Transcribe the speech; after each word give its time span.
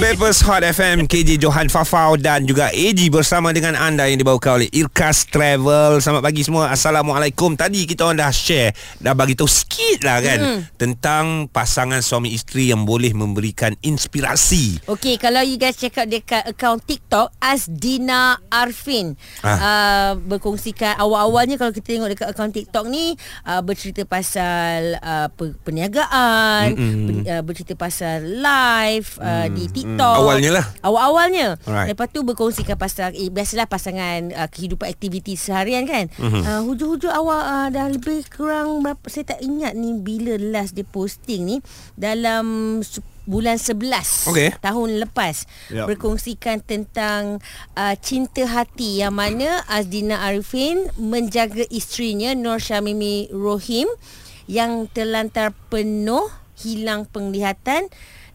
Bepers 0.00 0.40
Hot 0.48 0.64
FM 0.64 1.04
KJ 1.04 1.36
Johan 1.36 1.68
Fafau 1.68 2.16
dan 2.16 2.48
juga 2.48 2.72
AG 2.72 2.96
bersama 3.12 3.52
dengan 3.52 3.76
anda 3.76 4.08
yang 4.08 4.16
dibawakan 4.16 4.56
oleh 4.56 4.72
Irkas 4.72 5.28
Travel. 5.28 6.00
Selamat 6.00 6.24
pagi 6.24 6.40
semua. 6.40 6.72
Assalamualaikum. 6.72 7.52
Tadi 7.52 7.84
kita 7.84 8.08
orang 8.08 8.24
dah 8.24 8.32
share, 8.32 8.72
dah 8.96 9.12
bagi 9.12 9.36
tahu 9.36 9.44
sikit 9.44 10.08
lah 10.08 10.24
kan 10.24 10.40
hmm. 10.40 10.60
tentang 10.80 11.52
pasangan 11.52 12.00
suami 12.00 12.32
isteri 12.32 12.72
yang 12.72 12.88
boleh 12.88 13.12
memberikan 13.12 13.76
inspirasi. 13.84 14.88
Okay, 14.88 15.20
kalau 15.20 15.44
you 15.44 15.60
guys 15.60 15.76
check 15.76 15.92
out 16.00 16.08
dekat 16.08 16.48
account 16.48 16.80
TikTok 16.88 17.36
Asdina 17.36 18.40
Arfin 18.48 19.20
ah. 19.44 19.52
uh, 19.52 20.12
berkongsikan 20.16 20.96
awal-awalnya 20.96 21.60
kalau 21.60 21.76
kita 21.76 22.00
tengok 22.00 22.16
dekat 22.16 22.32
account 22.32 22.56
TikTok 22.56 22.88
ni 22.88 23.20
uh, 23.44 23.60
bercerita 23.60 24.08
pasal 24.08 24.96
uh, 24.96 25.28
perniagaan, 25.60 26.72
pen, 26.72 27.16
uh, 27.28 27.44
bercerita 27.44 27.76
pasal 27.76 28.40
live 28.40 29.20
uh, 29.20 29.44
di 29.52 29.68
TikTok 29.68 29.89
TikTok. 29.96 30.14
Hmm. 30.14 30.22
Awalnya 30.22 30.50
lah. 30.54 30.64
Awal-awalnya. 30.82 31.46
Alright. 31.66 31.88
Lepas 31.92 32.06
tu 32.12 32.20
berkongsikan 32.22 32.76
pasal 32.78 33.14
eh, 33.14 33.30
biasalah 33.30 33.66
pasangan 33.66 34.20
uh, 34.34 34.48
kehidupan 34.50 34.86
aktiviti 34.86 35.34
seharian 35.34 35.84
kan. 35.86 36.06
Mhm. 36.18 36.40
Uh, 36.46 36.60
hujung-hujung 36.66 37.12
awal 37.12 37.40
uh, 37.40 37.68
dah 37.68 37.90
lebih 37.90 38.26
kurang 38.30 38.82
berapa 38.84 39.02
saya 39.10 39.36
tak 39.36 39.40
ingat 39.42 39.74
ni 39.74 39.96
bila 39.98 40.38
last 40.38 40.76
dia 40.76 40.86
posting 40.86 41.46
ni 41.46 41.56
dalam 41.98 42.78
bulan 43.30 43.62
11 43.62 44.32
Okey. 44.32 44.58
tahun 44.58 45.06
lepas 45.06 45.46
Yap. 45.70 45.86
berkongsikan 45.86 46.58
tentang 46.66 47.38
uh, 47.78 47.94
cinta 48.00 48.42
hati 48.42 49.06
yang 49.06 49.14
mana 49.14 49.62
Azdina 49.70 50.26
Arifin 50.26 50.90
menjaga 50.98 51.62
isterinya 51.70 52.34
Nur 52.34 52.58
Syamimi 52.58 53.30
Rohim 53.30 53.86
yang 54.50 54.90
terlantar 54.90 55.54
penuh 55.70 56.26
hilang 56.58 57.06
penglihatan 57.06 57.86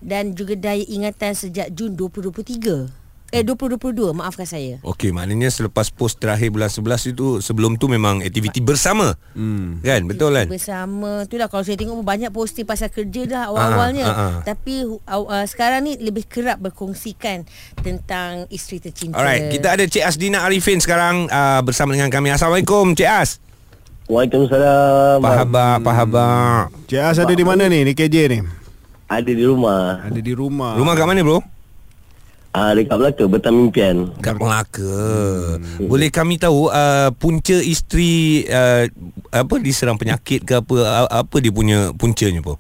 dan 0.06 0.38
juga 0.38 0.54
daya 0.54 0.86
ingatan 0.86 1.34
sejak 1.34 1.74
Jun 1.74 1.98
2023. 1.98 3.06
Eh 3.34 3.42
2022 3.42 4.14
maafkan 4.14 4.46
saya. 4.46 4.78
Okey, 4.86 5.10
maknanya 5.10 5.50
selepas 5.50 5.90
post 5.90 6.22
terakhir 6.22 6.54
bulan 6.54 6.70
11 6.70 7.12
itu 7.18 7.42
sebelum 7.42 7.74
tu 7.76 7.90
memang 7.90 8.22
aktiviti 8.22 8.62
bersama. 8.62 9.18
Hmm. 9.34 9.82
Kan? 9.82 10.06
Betul 10.06 10.38
kan? 10.38 10.48
Bersama 10.48 11.26
tu 11.26 11.42
lah 11.42 11.50
kalau 11.50 11.66
saya 11.66 11.74
tengok 11.74 12.06
banyak 12.06 12.30
posting 12.30 12.70
pasal 12.70 12.88
kerja 12.94 13.26
dah 13.26 13.44
awal-awalnya. 13.50 14.06
Ah, 14.06 14.14
ah, 14.14 14.22
ah. 14.22 14.42
Tapi 14.46 14.86
uh, 14.86 15.26
uh, 15.26 15.46
sekarang 15.50 15.90
ni 15.90 15.98
lebih 15.98 16.30
kerap 16.30 16.62
berkongsikan 16.62 17.50
tentang 17.82 18.46
isteri 18.54 18.78
tercinta. 18.78 19.18
Alright, 19.18 19.50
kita 19.50 19.74
ada 19.74 19.84
Cik 19.90 20.06
Asdina 20.06 20.46
Arifin 20.46 20.78
sekarang 20.78 21.26
uh, 21.28 21.60
bersama 21.66 21.98
dengan 21.98 22.14
kami. 22.14 22.30
Assalamualaikum 22.30 22.94
Cik 22.94 23.10
As. 23.10 23.42
Waalaikumsalam. 24.06 25.18
Apa 25.18 25.32
khabar? 25.44 25.72
Apa 25.82 25.92
khabar? 25.92 26.46
Cik 26.86 27.02
As 27.02 27.18
ada 27.18 27.34
di 27.34 27.42
mana 27.42 27.66
ni? 27.66 27.82
Ni 27.82 27.98
KJ 27.98 28.16
ni? 28.30 28.65
Ada 29.06 29.32
di 29.32 29.46
rumah. 29.46 30.02
Ada 30.02 30.20
di 30.20 30.34
rumah. 30.34 30.74
Rumah 30.78 30.94
kat 30.98 31.06
mana 31.06 31.22
bro? 31.22 31.40
Ah 32.56 32.72
dekat 32.72 32.96
Melaka 32.96 33.24
Betam 33.28 33.54
Mimpian. 33.54 33.98
Kat 34.24 34.40
Melaka. 34.40 34.96
Hmm. 35.60 35.92
Boleh 35.92 36.08
kami 36.08 36.40
tahu 36.40 36.72
uh, 36.72 37.12
punca 37.20 37.60
isteri 37.60 38.48
uh, 38.48 38.88
apa 39.28 39.56
diserang 39.60 40.00
penyakit 40.00 40.48
ke 40.48 40.64
apa 40.64 40.76
uh, 40.80 41.10
apa 41.12 41.36
dia 41.44 41.52
punya 41.52 41.92
puncanya 41.92 42.40
apa? 42.40 42.56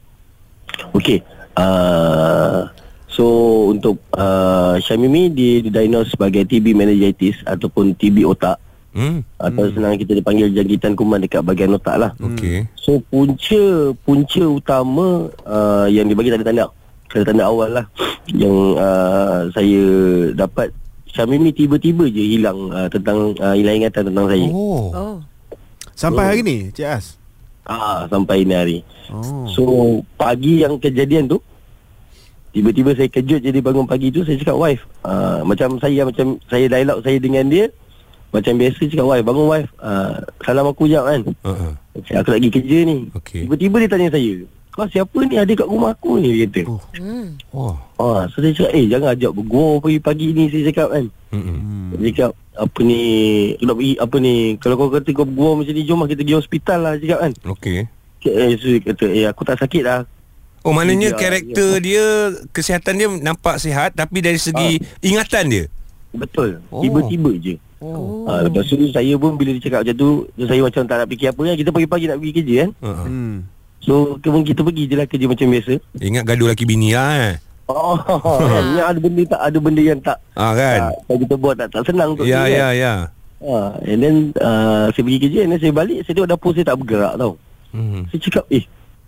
Okey. 0.92 1.24
Uh, 1.56 2.68
so 3.08 3.26
untuk 3.72 4.04
uh, 4.20 4.76
Syamimi 4.84 5.32
dia 5.32 5.64
didiagnose 5.64 6.12
sebagai 6.12 6.44
TB 6.44 6.76
meningitis 6.76 7.40
ataupun 7.48 7.96
TB 7.96 8.28
otak 8.28 8.60
Hmm. 8.96 9.28
atau 9.36 9.68
senang 9.76 10.00
kita 10.00 10.16
dipanggil 10.16 10.56
jangkitan 10.56 10.96
kuman 10.96 11.20
dekat 11.20 11.44
bahagian 11.44 11.76
otak 11.76 12.00
lah. 12.00 12.12
Okey. 12.16 12.64
So 12.80 13.04
punca 13.12 13.92
punca 14.08 14.44
utama 14.48 15.28
uh, 15.44 15.84
yang 15.92 16.08
dibagi 16.08 16.32
tanda-tanda 16.32 16.72
tanda-tanda 17.12 17.44
awal 17.44 17.70
lah 17.76 17.86
yang 18.32 18.80
uh, 18.80 19.52
saya 19.52 19.84
dapat 20.32 20.72
Syamimi 21.12 21.52
tiba-tiba 21.52 22.08
je 22.08 22.40
hilang 22.40 22.72
uh, 22.72 22.88
tentang 22.88 23.36
uh, 23.36 23.52
hilang 23.52 23.84
ingatan 23.84 24.08
tentang 24.08 24.32
saya. 24.32 24.48
Oh. 24.48 24.88
Oh. 24.96 25.16
Sampai 25.92 26.24
hari 26.32 26.42
ni 26.48 26.72
Cik 26.72 26.88
As? 26.88 27.20
Ah 27.68 28.08
sampai 28.08 28.48
ini 28.48 28.56
hari. 28.56 28.78
Oh. 29.12 29.44
So 29.52 29.64
pagi 30.16 30.64
yang 30.64 30.80
kejadian 30.80 31.28
tu 31.28 31.44
Tiba-tiba 32.56 32.96
saya 32.96 33.12
kejut 33.12 33.44
jadi 33.44 33.60
bangun 33.60 33.84
pagi 33.84 34.08
tu 34.16 34.24
Saya 34.24 34.40
cakap 34.40 34.56
wife 34.56 34.80
uh, 35.04 35.44
Macam 35.44 35.76
saya 35.76 36.08
macam 36.08 36.40
Saya 36.48 36.72
dialog 36.72 37.04
saya 37.04 37.20
dengan 37.20 37.52
dia 37.52 37.68
Macam 38.36 38.54
biasa 38.54 38.82
cakap 38.84 39.06
wife 39.06 39.24
Bangun 39.24 39.48
wife 39.48 39.70
uh, 39.80 40.14
Salam 40.42 40.68
aku 40.68 40.86
jap 40.86 41.08
kan 41.08 41.24
Uh-huh. 41.42 41.72
Cakap, 41.98 42.20
Aku 42.20 42.30
lagi 42.32 42.50
kerja 42.50 42.78
ni 42.84 43.08
Okey. 43.14 43.48
Tiba-tiba 43.48 43.76
dia 43.80 43.90
tanya 43.90 44.08
saya 44.12 44.34
Kau 44.70 44.84
siapa 44.86 45.16
ni 45.24 45.36
ada 45.36 45.48
kat 45.48 45.64
rumah 45.64 45.90
aku 45.90 46.20
ni 46.20 46.36
Dia 46.36 46.46
kata 46.46 46.62
Oh. 46.68 46.82
Hmm. 46.94 47.28
Oh. 47.50 47.74
ah, 47.96 48.28
So 48.28 48.40
saya 48.40 48.52
cakap 48.52 48.72
Eh 48.74 48.86
jangan 48.86 49.16
ajak 49.16 49.32
bergua 49.32 49.80
pagi-pagi 49.80 50.28
ni 50.32 50.44
Saya 50.48 50.68
cakap 50.68 50.88
kan 50.92 51.06
Hmm. 51.32 51.96
Dia 51.96 52.12
cakap 52.12 52.32
Apa 52.54 52.80
ni 52.82 53.00
nak 53.58 53.76
pergi 53.76 53.94
Apa 53.98 54.16
ni 54.18 54.34
Kalau 54.58 54.76
kau 54.76 54.88
kata 54.90 55.10
kau 55.10 55.24
bergua 55.24 55.56
macam 55.56 55.72
ni 55.72 55.84
Jom 55.84 55.98
lah 55.98 56.08
kita 56.08 56.22
pergi 56.22 56.36
hospital 56.36 56.80
lah 56.82 56.94
Cakap 56.96 57.20
kan 57.22 57.32
Okey. 57.50 57.78
Eh 58.26 58.52
so 58.56 58.68
dia 58.68 58.82
kata 58.82 59.06
Eh 59.08 59.24
aku 59.24 59.42
tak 59.42 59.58
sakit 59.58 59.82
lah 59.82 60.04
Oh 60.60 60.74
maknanya 60.74 61.14
Ya, 61.14 61.16
karakter 61.16 61.78
dia 61.78 62.06
kesihatan 62.50 62.98
dia 62.98 63.06
nampak 63.22 63.62
sihat 63.62 63.94
tapi 63.94 64.18
dari 64.18 64.36
segi 64.36 64.82
ingatan 65.00 65.46
dia. 65.46 65.64
Betul 66.10 66.58
Oh. 66.68 66.82
Tiba-tiba 66.82 67.32
je 67.38 67.54
Oh. 67.88 68.26
Ha, 68.26 68.42
lepas 68.42 68.66
tu 68.66 68.76
saya 68.90 69.14
pun 69.14 69.36
bila 69.36 69.54
dia 69.54 69.62
cakap 69.62 69.86
macam 69.86 69.96
tu 69.96 70.10
Saya 70.40 70.60
macam 70.60 70.82
tak 70.84 70.98
nak 70.98 71.08
fikir 71.08 71.28
apa 71.30 71.42
kan 71.44 71.56
Kita 71.56 71.70
pagi-pagi 71.70 72.06
nak 72.06 72.18
pergi 72.18 72.34
kerja 72.34 72.56
kan 72.58 72.70
Uh-huh. 72.82 73.06
Hmm. 73.06 73.36
So 73.78 73.94
kemudian 74.18 74.48
kita 74.48 74.62
pergi 74.62 74.84
je 74.86 74.96
lah 74.96 75.06
kerja 75.06 75.26
macam 75.26 75.46
biasa 75.48 75.74
Ingat 75.96 76.24
gaduh 76.26 76.50
laki 76.50 76.66
bini 76.66 76.90
lah 76.92 77.12
eh. 77.22 77.36
Oh, 77.66 77.98
kan? 78.50 78.64
Yang 78.74 78.88
ada 78.88 79.00
benda 79.00 79.22
tak 79.28 79.42
ada 79.44 79.58
benda 79.60 79.82
yang 79.82 80.00
tak 80.00 80.18
Ah 80.34 80.54
kan. 80.54 80.80
tak, 80.80 80.94
Kalau 81.04 81.20
kita 81.22 81.36
buat 81.36 81.54
tak, 81.56 81.68
tak 81.70 81.82
senang 81.86 82.10
untuk 82.14 82.26
Ya 82.26 82.42
kita, 82.42 82.50
ya 82.50 82.66
kan? 82.66 82.74
ya. 82.76 82.94
ha, 83.44 83.58
And 83.84 84.00
then 84.00 84.16
uh, 84.38 84.86
Saya 84.90 85.04
pergi 85.04 85.20
kerja 85.22 85.40
And 85.44 85.52
then 85.52 85.60
saya 85.60 85.74
balik 85.76 86.00
Saya 86.02 86.14
tengok 86.14 86.32
dapur 86.32 86.52
saya 86.52 86.66
tak 86.66 86.78
bergerak 86.78 87.14
tau 87.16 87.34
Hmm. 87.70 88.08
Saya 88.08 88.20
cakap 88.24 88.48
eh 88.50 88.64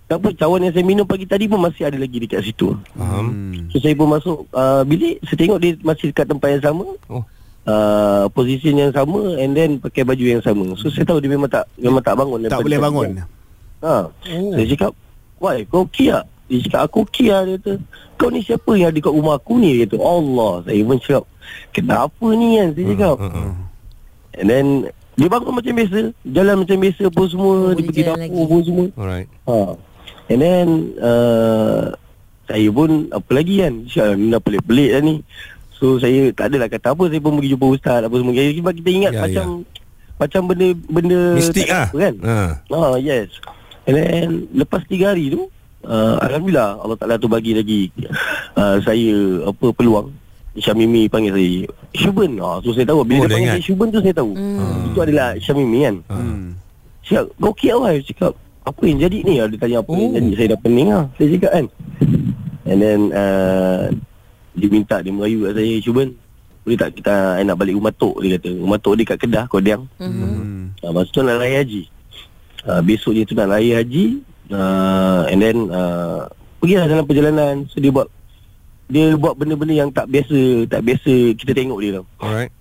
apa 0.08 0.32
cawan 0.34 0.60
yang 0.60 0.72
saya 0.72 0.84
minum 0.84 1.04
pagi 1.04 1.24
tadi 1.24 1.48
pun 1.48 1.60
masih 1.60 1.84
ada 1.84 1.96
lagi 1.96 2.16
dekat 2.16 2.40
situ. 2.42 2.80
Faham. 2.96 3.28
Hmm. 3.28 3.68
So 3.68 3.80
saya 3.80 3.92
pun 3.92 4.08
masuk 4.08 4.48
uh, 4.52 4.80
bilik, 4.84 5.20
saya 5.24 5.36
tengok 5.36 5.60
dia 5.60 5.76
masih 5.84 6.16
dekat 6.16 6.26
tempat 6.28 6.48
yang 6.48 6.64
sama. 6.64 6.86
Oh. 7.08 7.24
Uh, 7.68 8.32
position 8.32 8.80
yang 8.80 8.96
sama 8.96 9.36
and 9.44 9.52
then 9.52 9.76
pakai 9.76 10.08
baju 10.08 10.24
yang 10.24 10.40
sama. 10.40 10.72
So 10.80 10.88
saya 10.88 11.04
tahu 11.04 11.20
dia 11.20 11.28
memang 11.28 11.52
tak 11.52 11.68
memang 11.76 12.00
tak 12.00 12.16
bangun 12.16 12.48
Tak 12.48 12.64
boleh 12.64 12.80
bangun. 12.80 13.08
Ha. 13.84 14.08
Oh. 14.08 14.08
Saya 14.56 14.66
cakap, 14.72 14.92
"Why, 15.44 15.68
kau 15.68 15.84
okey 15.84 16.16
tak?" 16.16 16.32
Dia 16.48 16.64
cakap, 16.64 16.82
"Aku 16.88 17.04
okey 17.04 17.28
lah." 17.28 17.44
Dia 17.44 17.60
kata, 17.60 17.74
"Kau 18.16 18.32
ni 18.32 18.40
siapa 18.40 18.72
yang 18.80 18.96
ada 18.96 19.00
kat 19.04 19.12
rumah 19.12 19.36
aku 19.36 19.60
ni?" 19.60 19.84
Dia 19.84 19.84
kata, 19.84 19.98
"Allah." 20.00 20.54
Saya 20.64 20.80
pun 20.88 20.98
cakap, 21.04 21.24
"Kenapa 21.76 22.26
ni 22.40 22.48
kan?" 22.56 22.68
Saya 22.72 22.86
cakap. 22.96 23.16
Uh, 23.20 23.28
uh. 23.36 23.52
And 24.38 24.48
then 24.48 24.66
dia 25.18 25.28
bangun 25.34 25.54
macam 25.58 25.74
biasa, 25.74 26.00
jalan 26.30 26.56
macam 26.62 26.78
biasa 26.78 27.02
apa 27.10 27.22
semua, 27.26 27.54
Oh, 27.58 27.74
dia 27.74 27.84
pergi 27.90 28.04
dapur 28.06 28.22
lagi. 28.22 28.38
apa 28.38 28.56
semua. 28.64 28.86
Alright. 28.94 29.28
Ha. 29.50 29.56
And 30.30 30.40
then 30.40 30.68
uh, 31.02 31.84
saya 32.46 32.68
pun 32.70 32.90
apa 33.10 33.32
lagi 33.34 33.56
kan, 33.60 33.74
Syah 33.90 34.14
ni 34.14 34.30
dah 34.30 34.40
pelik-pelik 34.40 34.90
lah 34.94 35.02
ni. 35.02 35.16
So 35.78 35.98
saya 35.98 36.30
tak 36.32 36.50
adalah 36.50 36.68
kata 36.68 36.92
apa, 36.92 37.04
saya 37.06 37.20
pun 37.20 37.38
pergi 37.38 37.54
jumpa 37.54 37.68
ustaz 37.70 38.02
apa 38.02 38.16
semua. 38.16 38.34
Jadi 38.34 38.58
sebab 38.58 38.74
kita 38.74 38.90
ingat 38.92 39.12
Ya, 39.12 39.18
ya, 39.18 39.24
macam 39.24 39.46
macam 40.18 40.42
benda 40.46 40.68
benda 40.90 41.20
Mistik 41.38 41.68
lah. 41.68 41.86
apa 41.88 41.98
kan. 42.00 42.14
Ha. 42.20 42.38
Ah 42.68 42.96
yes. 42.98 43.30
And 43.86 43.94
then 43.96 44.28
lepas 44.52 44.82
tiga 44.84 45.14
hari 45.14 45.30
tu 45.30 45.46
uh, 45.84 46.18
alhamdulillah 46.20 46.82
Allah 46.82 46.98
Taala 46.98 47.16
tu 47.16 47.30
bagi 47.30 47.54
lagi 47.54 47.94
uh, 48.54 48.82
saya 48.82 49.14
apa 49.46 49.70
peluang. 49.72 50.10
Syamimi 50.58 51.06
panggil 51.06 51.30
saya 51.30 51.70
Syuben 51.94 52.42
ah, 52.42 52.58
So 52.58 52.74
saya 52.74 52.90
tahu 52.90 53.06
Bila 53.06 53.22
Oh, 53.22 53.24
dia 53.24 53.38
panggil 53.38 53.46
ingat. 53.46 53.54
saya 53.54 53.68
Syuben 53.70 53.88
tu 53.94 54.02
saya 54.02 54.16
tahu 54.18 54.32
Hmm. 54.34 54.90
Itu 54.90 55.00
adalah 55.00 55.30
Syamimi 55.38 55.80
kan 55.86 55.96
Hmm. 56.10 56.58
Cakap 57.06 57.30
kau 57.38 57.54
okey 57.54 57.70
awal 57.70 57.94
Cakap 58.02 58.34
apa 58.66 58.82
yang 58.82 58.98
jadi 58.98 59.18
ni 59.22 59.34
Dia 59.38 59.54
tanya 59.54 59.78
apa 59.86 59.92
oh. 59.94 60.02
yang 60.02 60.18
jadi 60.18 60.30
Saya 60.34 60.48
dah 60.50 60.60
pening 60.60 60.90
lah 60.90 61.06
Saya 61.14 61.28
cakap 61.30 61.52
kan 61.54 61.66
And 62.66 62.80
then 62.82 63.00
uh, 63.14 63.84
Dia 64.58 64.68
minta 64.68 64.98
Dia 65.00 65.14
merayu 65.14 65.46
kat 65.46 65.54
saya 65.56 65.74
Cuban 65.80 66.08
Boleh 66.62 66.78
tak 66.78 66.90
kita 66.94 67.14
I 67.38 67.46
nak 67.46 67.56
balik 67.56 67.78
rumah 67.78 67.94
Tok 67.94 68.18
Dia 68.20 68.36
kata 68.36 68.50
Rumah 68.52 68.80
Tok 68.80 68.94
dia 68.98 69.06
kat 69.06 69.18
Kedah 69.20 69.46
Kodiang 69.46 69.84
Mhm. 69.98 70.10
Hmm. 70.10 70.64
uh, 70.82 70.92
Masa 70.92 71.10
tu 71.10 71.22
nak 71.22 71.38
raya 71.38 71.62
haji 71.62 71.84
uh, 72.66 72.82
Besoknya 72.82 73.24
tu 73.24 73.34
nak 73.34 73.48
raya 73.48 73.80
haji 73.80 74.06
uh, 74.50 75.22
And 75.28 75.40
then 75.40 75.58
uh, 75.70 76.26
Pergilah 76.58 76.86
dalam 76.88 77.06
perjalanan 77.06 77.70
So 77.70 77.78
dia 77.78 77.90
buat 77.90 78.10
Dia 78.88 79.14
buat 79.14 79.38
benda-benda 79.38 79.78
yang 79.78 79.90
tak 79.90 80.10
biasa 80.10 80.66
Tak 80.66 80.82
biasa 80.82 81.14
kita 81.38 81.54
tengok 81.54 81.80
dia 81.80 81.92
tau 81.96 82.06
Alright. 82.18 82.52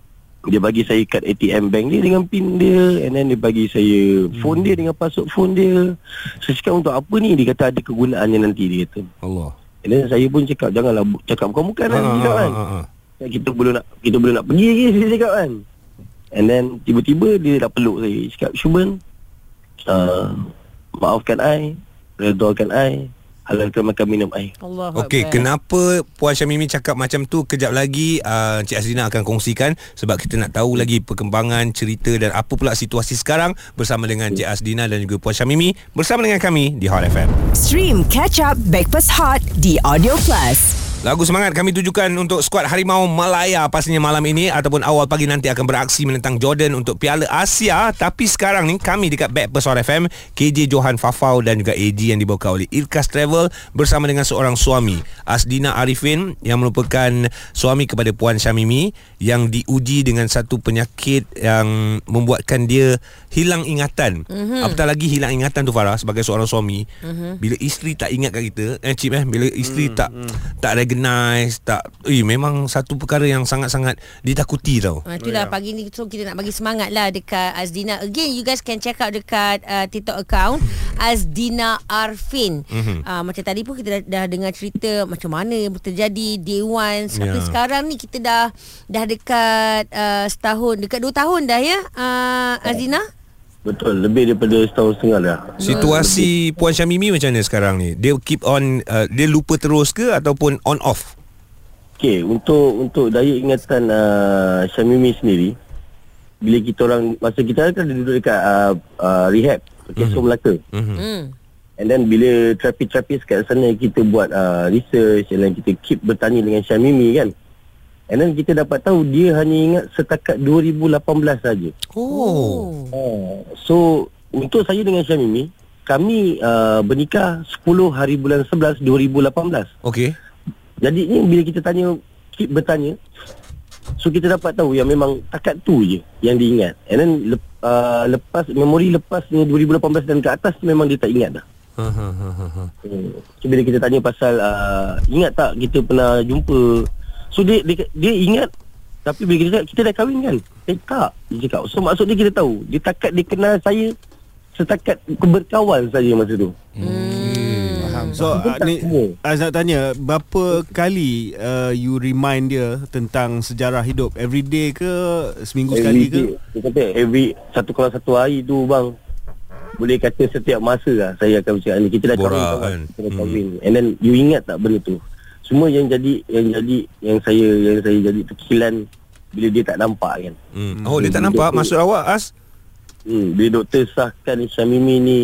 dia 0.47 0.63
bagi 0.63 0.79
saya 0.81 1.03
kad 1.03 1.19
ATM 1.21 1.67
bank 1.67 1.91
dia 1.91 1.99
dengan 1.99 2.23
pin 2.23 2.55
dia 2.55 3.03
and 3.03 3.19
then 3.19 3.27
dia 3.27 3.35
bagi 3.35 3.67
saya 3.67 3.99
phone 4.39 4.63
dia 4.63 4.79
dengan 4.79 4.95
password 4.95 5.27
phone 5.27 5.51
dia 5.51 5.91
saya 6.39 6.55
cakap 6.55 6.79
untuk 6.79 6.95
apa 6.95 7.15
ni 7.19 7.35
dia 7.35 7.51
kata 7.51 7.67
ada 7.67 7.79
kegunaannya 7.83 8.47
nanti 8.47 8.63
dia 8.63 8.87
kata 8.87 9.03
Allah. 9.19 9.51
And 9.87 9.95
then 9.95 10.03
saya 10.11 10.27
pun 10.27 10.43
cakap 10.43 10.69
janganlah 10.75 11.03
cakap 11.23 11.47
bukan-bukan 11.55 11.87
kan 11.87 12.01
dia 12.03 12.11
cakap 12.19 12.35
kan? 12.35 12.51
ha, 12.51 12.63
ha. 12.67 12.79
kita 13.23 13.49
belum 13.55 13.71
nak 13.79 13.85
kita 14.03 14.17
belum 14.19 14.33
nak 14.35 14.45
pergi 14.51 14.67
lagi 14.67 14.85
saya 14.91 15.07
cakap 15.15 15.31
kan? 15.31 15.51
And 16.27 16.45
then 16.51 16.63
tiba-tiba 16.83 17.39
dia 17.39 17.55
dah 17.63 17.71
peluk 17.71 18.03
saya. 18.03 18.19
Cakap 18.35 18.51
Syuban 18.59 18.99
uh, 19.87 20.35
maafkan 20.99 21.39
I 21.39 21.79
redakan 22.19 22.75
I 22.75 23.07
halalkan 23.47 23.83
makan 23.87 24.05
minum 24.05 24.29
air. 24.35 24.51
Allah 24.59 24.91
Okey, 24.93 25.31
kenapa 25.31 26.03
Puan 26.19 26.35
Syamimi 26.35 26.67
cakap 26.67 26.99
macam 26.99 27.23
tu 27.23 27.47
Kejap 27.47 27.71
lagi 27.71 28.19
uh, 28.19 28.59
Cik 28.63 28.77
Azrina 28.77 29.07
akan 29.07 29.23
kongsikan 29.23 29.79
Sebab 29.95 30.19
kita 30.19 30.35
nak 30.35 30.51
tahu 30.55 30.75
lagi 30.75 30.99
Perkembangan, 30.99 31.71
cerita 31.71 32.11
Dan 32.17 32.35
apa 32.35 32.53
pula 32.57 32.75
situasi 32.75 33.15
sekarang 33.15 33.55
Bersama 33.79 34.09
dengan 34.09 34.33
Cik 34.33 34.47
Azrina 34.47 34.89
Dan 34.89 35.07
juga 35.07 35.21
Puan 35.21 35.35
Syamimi 35.35 35.71
Bersama 35.95 36.25
dengan 36.25 36.41
kami 36.43 36.75
Di 36.75 36.91
Hot 36.91 37.05
FM 37.07 37.29
Stream 37.55 38.03
Catch 38.11 38.43
Up 38.43 38.57
Backpass 38.67 39.07
Hot 39.15 39.39
di 39.57 39.79
Audio 39.85 40.19
Plus. 40.25 40.86
Lagu 41.07 41.23
semangat 41.23 41.55
kami 41.55 41.71
tujukan 41.71 42.11
untuk 42.19 42.43
skuad 42.43 42.67
Harimau 42.67 43.07
Malaya 43.07 43.63
pastinya 43.71 44.03
malam 44.03 44.19
ini 44.27 44.51
ataupun 44.51 44.83
awal 44.83 45.07
pagi 45.07 45.23
nanti 45.23 45.47
akan 45.47 45.63
beraksi 45.63 46.03
menentang 46.03 46.35
Jordan 46.35 46.75
untuk 46.75 46.99
Piala 46.99 47.23
Asia 47.31 47.95
tapi 47.95 48.27
sekarang 48.27 48.67
ni 48.67 48.75
kami 48.75 49.07
dekat 49.07 49.31
Backpast 49.31 49.71
Hot 49.71 49.79
FM 49.79 50.11
KJ 50.35 50.67
Johan 50.67 50.99
Fafau 50.99 51.39
dan 51.39 51.63
juga 51.63 51.71
AG 51.71 51.95
yang 51.95 52.19
dibawa 52.19 52.59
oleh 52.59 52.67
Irkas 52.75 53.07
Travel 53.07 53.47
bersama 53.71 54.11
dengan 54.11 54.27
seorang 54.27 54.59
suami 54.59 54.99
Asdina 55.23 55.79
Arifin 55.79 56.35
yang 56.43 56.59
merupakan 56.59 57.31
suami 57.55 57.87
kepada 57.87 58.11
Puan 58.11 58.35
Syamimi 58.35 58.91
yang 59.23 59.47
diuji 59.47 60.03
dengan 60.03 60.27
satu 60.27 60.59
penyakit 60.59 61.23
yang 61.39 62.03
membuatkan 62.03 62.67
dia 62.67 62.99
hilang 63.31 63.63
ingatan 63.63 64.27
mm-hmm. 64.27 64.59
apatah 64.59 64.91
lagi 64.91 65.07
hilang 65.07 65.31
ingatan 65.31 65.63
tu 65.63 65.71
Farah 65.71 65.95
sebagai 65.95 66.27
seorang 66.27 66.51
suami 66.51 66.83
mm-hmm. 66.83 67.39
bila 67.39 67.55
isteri 67.63 67.95
tak 67.95 68.11
ingat 68.11 68.35
kat 68.35 68.43
kita 68.51 68.65
eh 68.83 68.91
cip 68.91 69.15
eh 69.15 69.23
bila 69.23 69.47
isteri 69.55 69.87
mm-hmm. 69.87 69.99
tak 70.03 70.11
tak 70.59 70.75
recognize 70.97 71.61
tak 71.61 71.85
eh 72.09 72.25
memang 72.25 72.65
satu 72.65 72.97
perkara 72.97 73.29
yang 73.29 73.45
sangat-sangat 73.45 74.01
ditakuti 74.25 74.81
tau 74.81 75.05
Ha, 75.05 75.21
itulah 75.21 75.45
pagi 75.47 75.77
ni 75.77 75.85
so 75.93 76.09
kita 76.09 76.25
nak 76.25 76.41
bagi 76.41 76.49
semangat 76.49 76.89
lah 76.89 77.13
dekat 77.13 77.53
Azdina. 77.53 78.01
Again 78.01 78.33
you 78.33 78.41
guys 78.41 78.65
can 78.65 78.81
check 78.81 78.97
out 78.97 79.13
dekat 79.13 79.61
uh, 79.63 79.85
TikTok 79.85 80.17
account 80.25 80.59
Azdina 80.97 81.77
Arfin. 81.85 82.65
Mm-hmm. 82.65 83.05
Uh, 83.05 83.21
macam 83.23 83.43
tadi 83.45 83.61
pun 83.61 83.77
kita 83.77 84.01
dah, 84.01 84.01
dah 84.01 84.23
dengar 84.25 84.51
cerita 84.51 85.05
macam 85.05 85.37
mana 85.37 85.53
yang 85.53 85.71
terjadi 85.77 86.41
day 86.41 86.65
one 86.65 87.05
sampai 87.07 87.37
Ya. 87.37 87.45
sekarang 87.45 87.85
ni 87.85 88.01
kita 88.01 88.17
dah 88.17 88.49
dah 88.89 89.03
dekat 89.05 89.85
uh, 89.93 90.25
setahun 90.25 90.81
dekat 90.81 90.99
dua 91.05 91.13
tahun 91.13 91.45
dah 91.45 91.59
ya 91.61 91.79
uh, 91.93 92.55
Azdina. 92.65 92.99
Betul, 93.67 93.99
lebih 93.99 94.31
daripada 94.31 94.63
setahun 94.63 94.95
setengah 94.95 95.19
dah. 95.19 95.39
situasi 95.59 96.55
Puan 96.55 96.71
Syamimi 96.71 97.11
macam 97.11 97.35
mana 97.35 97.43
sekarang 97.43 97.75
ni 97.75 97.99
dia 97.99 98.15
keep 98.23 98.47
on 98.47 98.79
uh, 98.87 99.05
dia 99.11 99.27
lupa 99.27 99.59
terus 99.59 99.91
ke 99.91 100.15
ataupun 100.15 100.63
on 100.63 100.79
off 100.79 101.17
Okey, 101.97 102.21
untuk 102.21 102.77
untuk 102.77 103.09
daya 103.09 103.33
ingatan 103.41 103.89
uh, 103.89 104.69
Syamimi 104.69 105.17
sendiri, 105.17 105.57
bila 106.37 106.61
kita 106.61 106.85
orang 106.85 107.17
masa 107.17 107.41
kita 107.41 107.73
kan 107.73 107.89
duduk 107.89 108.21
dekat 108.21 108.37
uh, 108.37 108.77
uh, 109.01 109.33
rehab, 109.33 109.65
Keso 109.97 110.05
mm-hmm. 110.05 110.21
Melaka. 110.21 110.53
mm-hmm. 110.77 110.97
Hmm. 111.01 111.21
And 111.81 111.87
then 111.89 112.05
bila 112.05 112.53
terapis-terapis 112.53 113.25
kat 113.25 113.49
sana 113.49 113.73
kita 113.73 114.05
buat 114.05 114.29
uh, 114.29 114.69
research 114.69 115.33
and 115.33 115.41
then 115.41 115.51
kita 115.57 115.73
keep 115.81 115.97
bertanya 116.05 116.45
dengan 116.45 116.61
Syamimi 116.61 117.17
kan. 117.17 117.33
And 118.07 118.23
then 118.23 118.31
kita 118.39 118.55
dapat 118.55 118.87
tahu 118.87 119.03
dia 119.03 119.35
hanya 119.35 119.57
ingat 119.57 119.85
setakat 119.91 120.39
2018 120.39 121.43
saja. 121.43 121.69
oh 121.95 122.87
Uh, 122.87 123.43
so 123.67 124.07
untuk 124.31 124.63
saya 124.63 124.79
dengan 124.79 125.03
Syamimi, 125.03 125.51
kami 125.83 126.39
uh, 126.39 126.79
bernikah 126.83 127.43
10 127.63 127.67
hari 127.91 128.15
bulan 128.15 128.47
11 128.47 128.79
2018. 128.79 129.87
okey 129.87 130.15
Jadi 130.79 131.01
ni 131.03 131.17
bila 131.27 131.41
kita 131.43 131.59
tanya 131.59 131.95
keep 132.31 132.53
bertanya 132.53 132.95
so 133.97 134.11
kita 134.13 134.29
dapat 134.29 134.53
tahu 134.53 134.75
yang 134.75 134.87
memang 134.87 135.23
takat 135.31 135.59
tu 135.63 135.83
je 135.83 135.99
yang 136.23 136.35
diingat. 136.39 136.75
And 136.87 136.97
then 136.99 137.11
lep, 137.35 137.43
uh, 137.63 138.07
lepas 138.07 138.47
memori 138.51 138.91
lepas 138.91 139.23
ni 139.31 139.43
2018 139.47 140.07
dan 140.07 140.19
ke 140.23 140.29
atas 140.31 140.55
memang 140.63 140.87
dia 140.87 140.99
tak 140.99 141.11
ingat 141.11 141.39
dah. 141.39 141.45
ha 141.77 141.87
ha 141.91 142.07
ha 142.09 142.29
ha, 142.33 142.47
ha 142.55 142.65
Hmm. 142.87 143.11
So 143.43 143.51
bila 143.51 143.61
kita 143.67 143.83
tanya 143.83 143.99
pasal 143.99 144.39
uh, 144.39 144.95
ingat 145.11 145.35
tak 145.35 145.59
kita 145.59 145.83
pernah 145.83 146.23
jumpa 146.23 146.87
so 147.37 147.45
dia 147.45 147.61
dia, 147.61 147.85
dia 147.93 148.13
ingat 148.17 148.49
tapi 149.05 149.23
bila 149.23 149.37
kita 149.39 149.49
cakap 149.53 149.65
kita 149.69 149.81
dah 149.87 149.93
kahwin 149.95 150.19
kan? 150.19 150.35
Eh 150.67 150.77
tak. 150.83 151.09
Dia 151.31 151.37
cakap 151.47 151.61
so 151.69 151.77
maksud 151.79 152.09
dia 152.09 152.17
kita 152.17 152.31
tahu 152.33 152.65
dia 152.65 152.79
takat 152.81 153.13
dia 153.13 153.23
kenal 153.23 153.55
saya 153.61 153.93
setakat 154.57 154.97
berkawan 155.21 155.85
saja 155.93 156.11
masa 156.17 156.33
tu. 156.33 156.49
Hmm. 156.73 157.37
So 158.13 158.39
Kita 158.39 158.49
uh, 158.49 158.57
tak 158.57 158.67
ni 158.67 158.75
semua. 158.81 159.05
Az 159.21 159.37
nak 159.41 159.51
tanya 159.53 159.79
berapa 159.93 160.43
kali 160.73 161.37
uh, 161.37 161.71
you 161.73 162.01
remind 162.01 162.49
dia 162.49 162.81
tentang 162.89 163.45
sejarah 163.45 163.85
hidup 163.85 164.17
every 164.17 164.41
day 164.41 164.73
ke 164.73 164.89
seminggu 165.45 165.77
sekali 165.77 166.09
ke? 166.09 166.13
day. 166.13 166.27
Dia 166.57 166.59
kata 166.65 166.83
every 166.97 167.37
satu 167.53 167.71
kalau 167.77 167.89
satu 167.93 168.11
hari 168.17 168.41
tu 168.41 168.65
bang 168.65 168.91
boleh 169.77 169.97
kata 170.01 170.25
setiap 170.33 170.57
masa 170.57 170.89
lah 170.89 171.11
saya 171.21 171.37
akan 171.37 171.61
bercakap 171.61 171.77
ni 171.77 171.89
kita 171.93 172.05
dah 172.09 172.17
Borak 172.17 172.33
kahwin 172.33 172.57
kan. 172.57 172.79
kita 172.89 172.99
dah 173.05 173.11
kahwin 173.13 173.47
and 173.61 173.71
then 173.77 173.87
you 174.01 174.13
ingat 174.17 174.41
tak 174.41 174.57
benda 174.57 174.81
tu 174.81 174.97
semua 175.47 175.71
yang 175.71 175.87
jadi 175.87 176.19
yang 176.27 176.51
jadi 176.51 176.77
yang 176.99 177.17
saya 177.23 177.47
yang 177.55 177.79
saya 177.79 177.97
jadi 178.03 178.21
tekilan 178.27 178.73
bila 179.31 179.47
dia 179.47 179.63
tak 179.63 179.77
nampak 179.79 180.13
kan 180.27 180.33
hmm. 180.51 180.83
oh 180.83 180.99
dia 180.99 181.07
tak 181.09 181.23
nampak 181.23 181.49
maksud 181.55 181.79
awak 181.79 182.03
as 182.11 182.35
hmm, 183.07 183.31
bila 183.31 183.63
doktor 183.63 183.87
sahkan 183.87 184.43
Syamimi 184.51 184.99
ni 184.99 185.19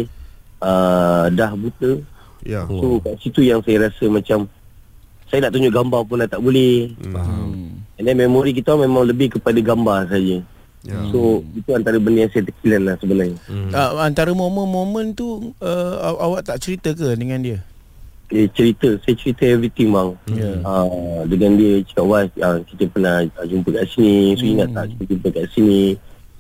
uh, 0.63 1.27
dah 1.27 1.51
buta 1.53 1.99
Ya. 2.43 2.67
so 2.67 2.99
kat 2.99 3.15
situ 3.23 3.39
yang 3.39 3.63
saya 3.63 3.87
rasa 3.87 4.03
macam 4.11 4.51
saya 5.31 5.47
nak 5.47 5.55
tunjuk 5.55 5.71
gambar 5.71 6.03
pun 6.03 6.19
dah 6.19 6.27
tak 6.27 6.43
boleh 6.43 6.91
faham 7.07 7.71
and 7.95 8.03
then 8.03 8.19
memori 8.19 8.51
kita 8.51 8.75
memang 8.75 9.07
lebih 9.07 9.39
kepada 9.39 9.59
gambar 9.59 10.11
saja 10.11 10.43
Ya. 10.83 10.99
so 11.07 11.39
itu 11.55 11.71
antara 11.71 11.95
benda 11.95 12.27
yang 12.27 12.31
saya 12.35 12.43
tekilan 12.43 12.81
lah 12.83 12.95
sebenarnya 12.99 13.39
hmm. 13.47 13.71
Uh, 13.71 14.03
antara 14.03 14.35
momen-momen 14.35 15.15
tu 15.15 15.55
uh, 15.63 15.95
aw- 16.03 16.19
awak 16.27 16.43
tak 16.43 16.59
cerita 16.59 16.91
ke 16.91 17.15
dengan 17.15 17.39
dia? 17.39 17.63
Eh, 18.33 18.49
cerita 18.49 18.89
saya 18.97 19.13
cerita 19.13 19.45
everything 19.45 19.93
bang. 19.93 20.09
Ya. 20.33 20.57
uh, 20.59 21.21
dengan 21.23 21.53
dia 21.53 21.85
cakap 21.85 22.05
wife 22.07 22.33
uh, 22.39 22.57
kita 22.65 22.83
pernah 22.89 23.21
uh, 23.21 23.45
jumpa 23.45 23.69
kat 23.71 23.85
sini 23.87 24.33
so 24.33 24.43
ingat 24.43 24.73
tak 24.73 24.89
kita 24.89 25.03
jumpa 25.05 25.27
kat 25.29 25.45
sini? 25.53 25.81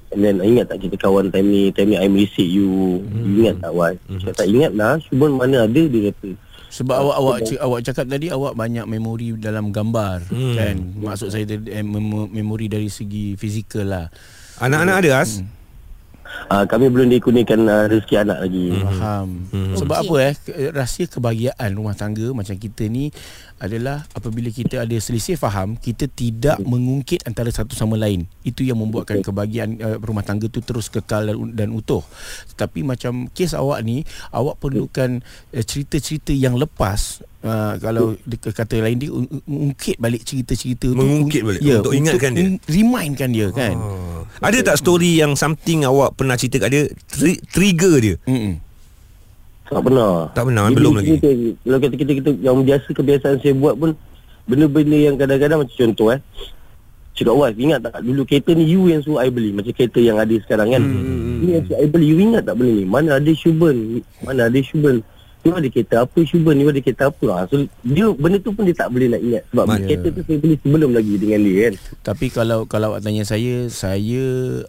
And 0.09 0.21
then 0.21 0.35
ingat 0.41 0.65
tak 0.67 0.81
kita 0.81 0.97
kawan 0.97 1.29
time 1.29 1.47
ni 1.47 1.69
time 1.69 1.89
ni 1.89 1.97
I 1.97 2.05
message 2.05 2.49
you. 2.49 3.01
You 3.05 3.45
ingat 3.45 3.61
tak 3.61 3.73
wife 3.73 4.01
cakap 4.15 4.35
tak 4.35 4.47
ingat 4.47 4.71
lah 4.73 4.97
cuma 5.05 5.25
mana 5.29 5.65
ada 5.65 5.81
dia 5.83 6.09
kata. 6.09 6.29
Sebab 6.73 6.95
awak 6.97 7.15
awak 7.15 7.37
c- 7.45 7.61
awak 7.61 7.79
cakap 7.83 8.05
tadi 8.07 8.27
awak 8.27 8.53
banyak 8.53 8.85
memori 8.85 9.37
dalam 9.37 9.69
gambar 9.69 10.25
Hmm. 10.25 10.57
kan. 10.57 10.75
Maksud 10.97 11.29
saya 11.29 11.45
tadi, 11.45 11.69
eh, 11.69 11.85
mem- 11.85 12.25
memori 12.27 12.65
dari 12.65 12.89
segi 12.89 13.37
fizikal 13.37 13.85
lah. 13.85 14.05
anak-anak 14.55 14.95
ada 14.97 15.21
as 15.21 15.45
uh, 16.53 16.63
kami 16.69 16.93
belum 16.93 17.09
dikurniakan 17.09 17.59
uh, 17.65 17.85
rezeki 17.89 18.15
anak 18.21 18.37
lagi 18.45 18.65
Faham. 18.77 19.29
Hmm. 19.49 19.73
Sebab 19.73 19.97
Okey. 19.97 20.05
apa 20.05 20.15
eh 20.21 20.35
rahsia 20.69 21.05
kebahagiaan 21.09 21.69
rumah 21.73 21.97
tangga 21.97 22.29
macam 22.29 22.53
kita 22.53 22.85
ni 22.85 23.09
adalah 23.57 24.03
apabila 24.11 24.51
kita 24.51 24.83
ada 24.83 24.97
selisih 24.99 25.39
faham, 25.39 25.79
kita 25.79 26.11
tidak 26.11 26.59
mengungkit 26.67 27.23
antara 27.23 27.47
satu 27.47 27.71
sama 27.73 27.95
lain. 27.95 28.27
Itu 28.43 28.61
yang 28.61 28.77
membuatkan 28.77 29.23
kebahagiaan 29.23 29.79
uh, 29.79 29.97
rumah 30.03 30.21
tangga 30.21 30.51
tu 30.51 30.59
terus 30.59 30.91
kekal 30.91 31.31
dan, 31.31 31.37
dan 31.55 31.69
utuh. 31.71 32.03
Tetapi 32.53 32.83
macam 32.83 33.31
kes 33.31 33.55
awak 33.55 33.79
ni, 33.81 34.03
awak 34.35 34.59
perlukan 34.59 35.23
uh, 35.55 35.63
cerita-cerita 35.63 36.35
yang 36.35 36.59
lepas 36.59 37.23
Uh, 37.43 37.75
kalau 37.77 38.15
di- 38.17 38.39
kata 38.39 38.79
lain 38.79 38.95
dia 38.95 39.11
un- 39.11 39.27
un- 39.27 39.43
ungkit 39.67 39.99
balik 39.99 40.23
cerita-cerita 40.23 40.87
tu 40.87 40.95
Mengungkit 40.95 41.43
balik, 41.43 41.59
untuk 41.59 41.91
ingatkan 41.91 42.31
dia. 42.31 42.47
un- 42.47 42.61
remindkan 42.63 43.29
dia 43.29 43.51
kan 43.51 43.75
Oh. 43.75 44.23
Ada 44.39 44.63
tak 44.63 44.79
story 44.79 45.19
yang 45.19 45.35
something 45.35 45.83
awak 45.83 46.15
pernah 46.15 46.33
cerita 46.33 46.55
kat 46.57 46.71
dia 46.71 46.83
tri- 47.05 47.43
trigger 47.45 47.95
dia? 47.99 48.15
Mm-mm. 48.23 48.63
tak 49.65 49.81
pernah 49.81 50.31
Tak 50.31 50.43
pernah, 50.45 50.63
Dia 50.65 50.75
belum 50.77 50.91
bila 50.93 51.01
lagi. 51.03 51.11
kita, 51.13 51.29
kalau 51.59 51.79
kata 51.79 51.95
kita, 51.97 52.11
kita 52.15 52.29
yang 52.39 52.55
biasa 52.59 52.87
kebiasaan 52.89 53.37
saya 53.37 53.53
buat 53.53 53.75
pun 53.75 53.91
benda-benda 54.43 54.97
yang 55.01 55.15
kadang-kadang 55.15 55.59
macam 55.59 55.75
contoh 55.75 56.07
eh 56.09 56.19
Cakap 57.13 57.35
wife 57.35 57.59
ingat 57.59 57.79
tak 57.83 58.01
dulu 58.01 58.23
kereta 58.23 58.55
ni 58.55 58.65
you 58.65 58.87
yang 58.87 59.03
suruh 59.03 59.19
I 59.19 59.29
beli 59.29 59.51
Macam 59.51 59.69
kereta 59.69 59.99
yang 59.99 60.15
ada 60.15 60.33
sekarang 60.39 60.71
kan 60.71 60.81
hmm. 60.81 61.43
You 61.43 61.49
yang 61.51 61.63
suruh 61.63 61.77
I 61.77 61.85
beli 61.85 62.05
You 62.07 62.17
ingat 62.23 62.41
tak 62.41 62.55
benda 62.55 62.71
ni 62.71 62.85
Mana 62.87 63.21
ada 63.21 63.31
Shuben 63.35 64.01
Mana 64.17 64.47
ada 64.47 64.59
Shuben 64.59 65.03
You 65.43 65.51
ada 65.53 65.67
kereta 65.67 65.95
apa 66.03 66.19
Shuben 66.23 66.55
You 66.55 66.71
ada 66.71 66.79
kereta 66.79 67.11
apa 67.11 67.25
ha, 67.29 67.43
So 67.45 67.67
dia 67.83 68.07
benda 68.09 68.39
tu 68.39 68.55
pun 68.55 68.63
dia 68.63 68.71
tak 68.73 68.87
boleh 68.89 69.11
nak 69.11 69.19
ingat 69.19 69.43
Sebab 69.51 69.65
Man- 69.67 69.83
kereta 69.83 70.07
tu 70.09 70.21
saya 70.23 70.37
beli 70.39 70.55
sebelum 70.57 70.91
lagi 70.95 71.13
dengan 71.15 71.39
dia 71.39 71.57
kan 71.59 71.73
Tapi 72.01 72.25
kalau 72.27 72.59
kalau 72.63 72.85
awak 72.89 73.03
tanya 73.03 73.23
saya, 73.23 73.67
saya 73.67 74.23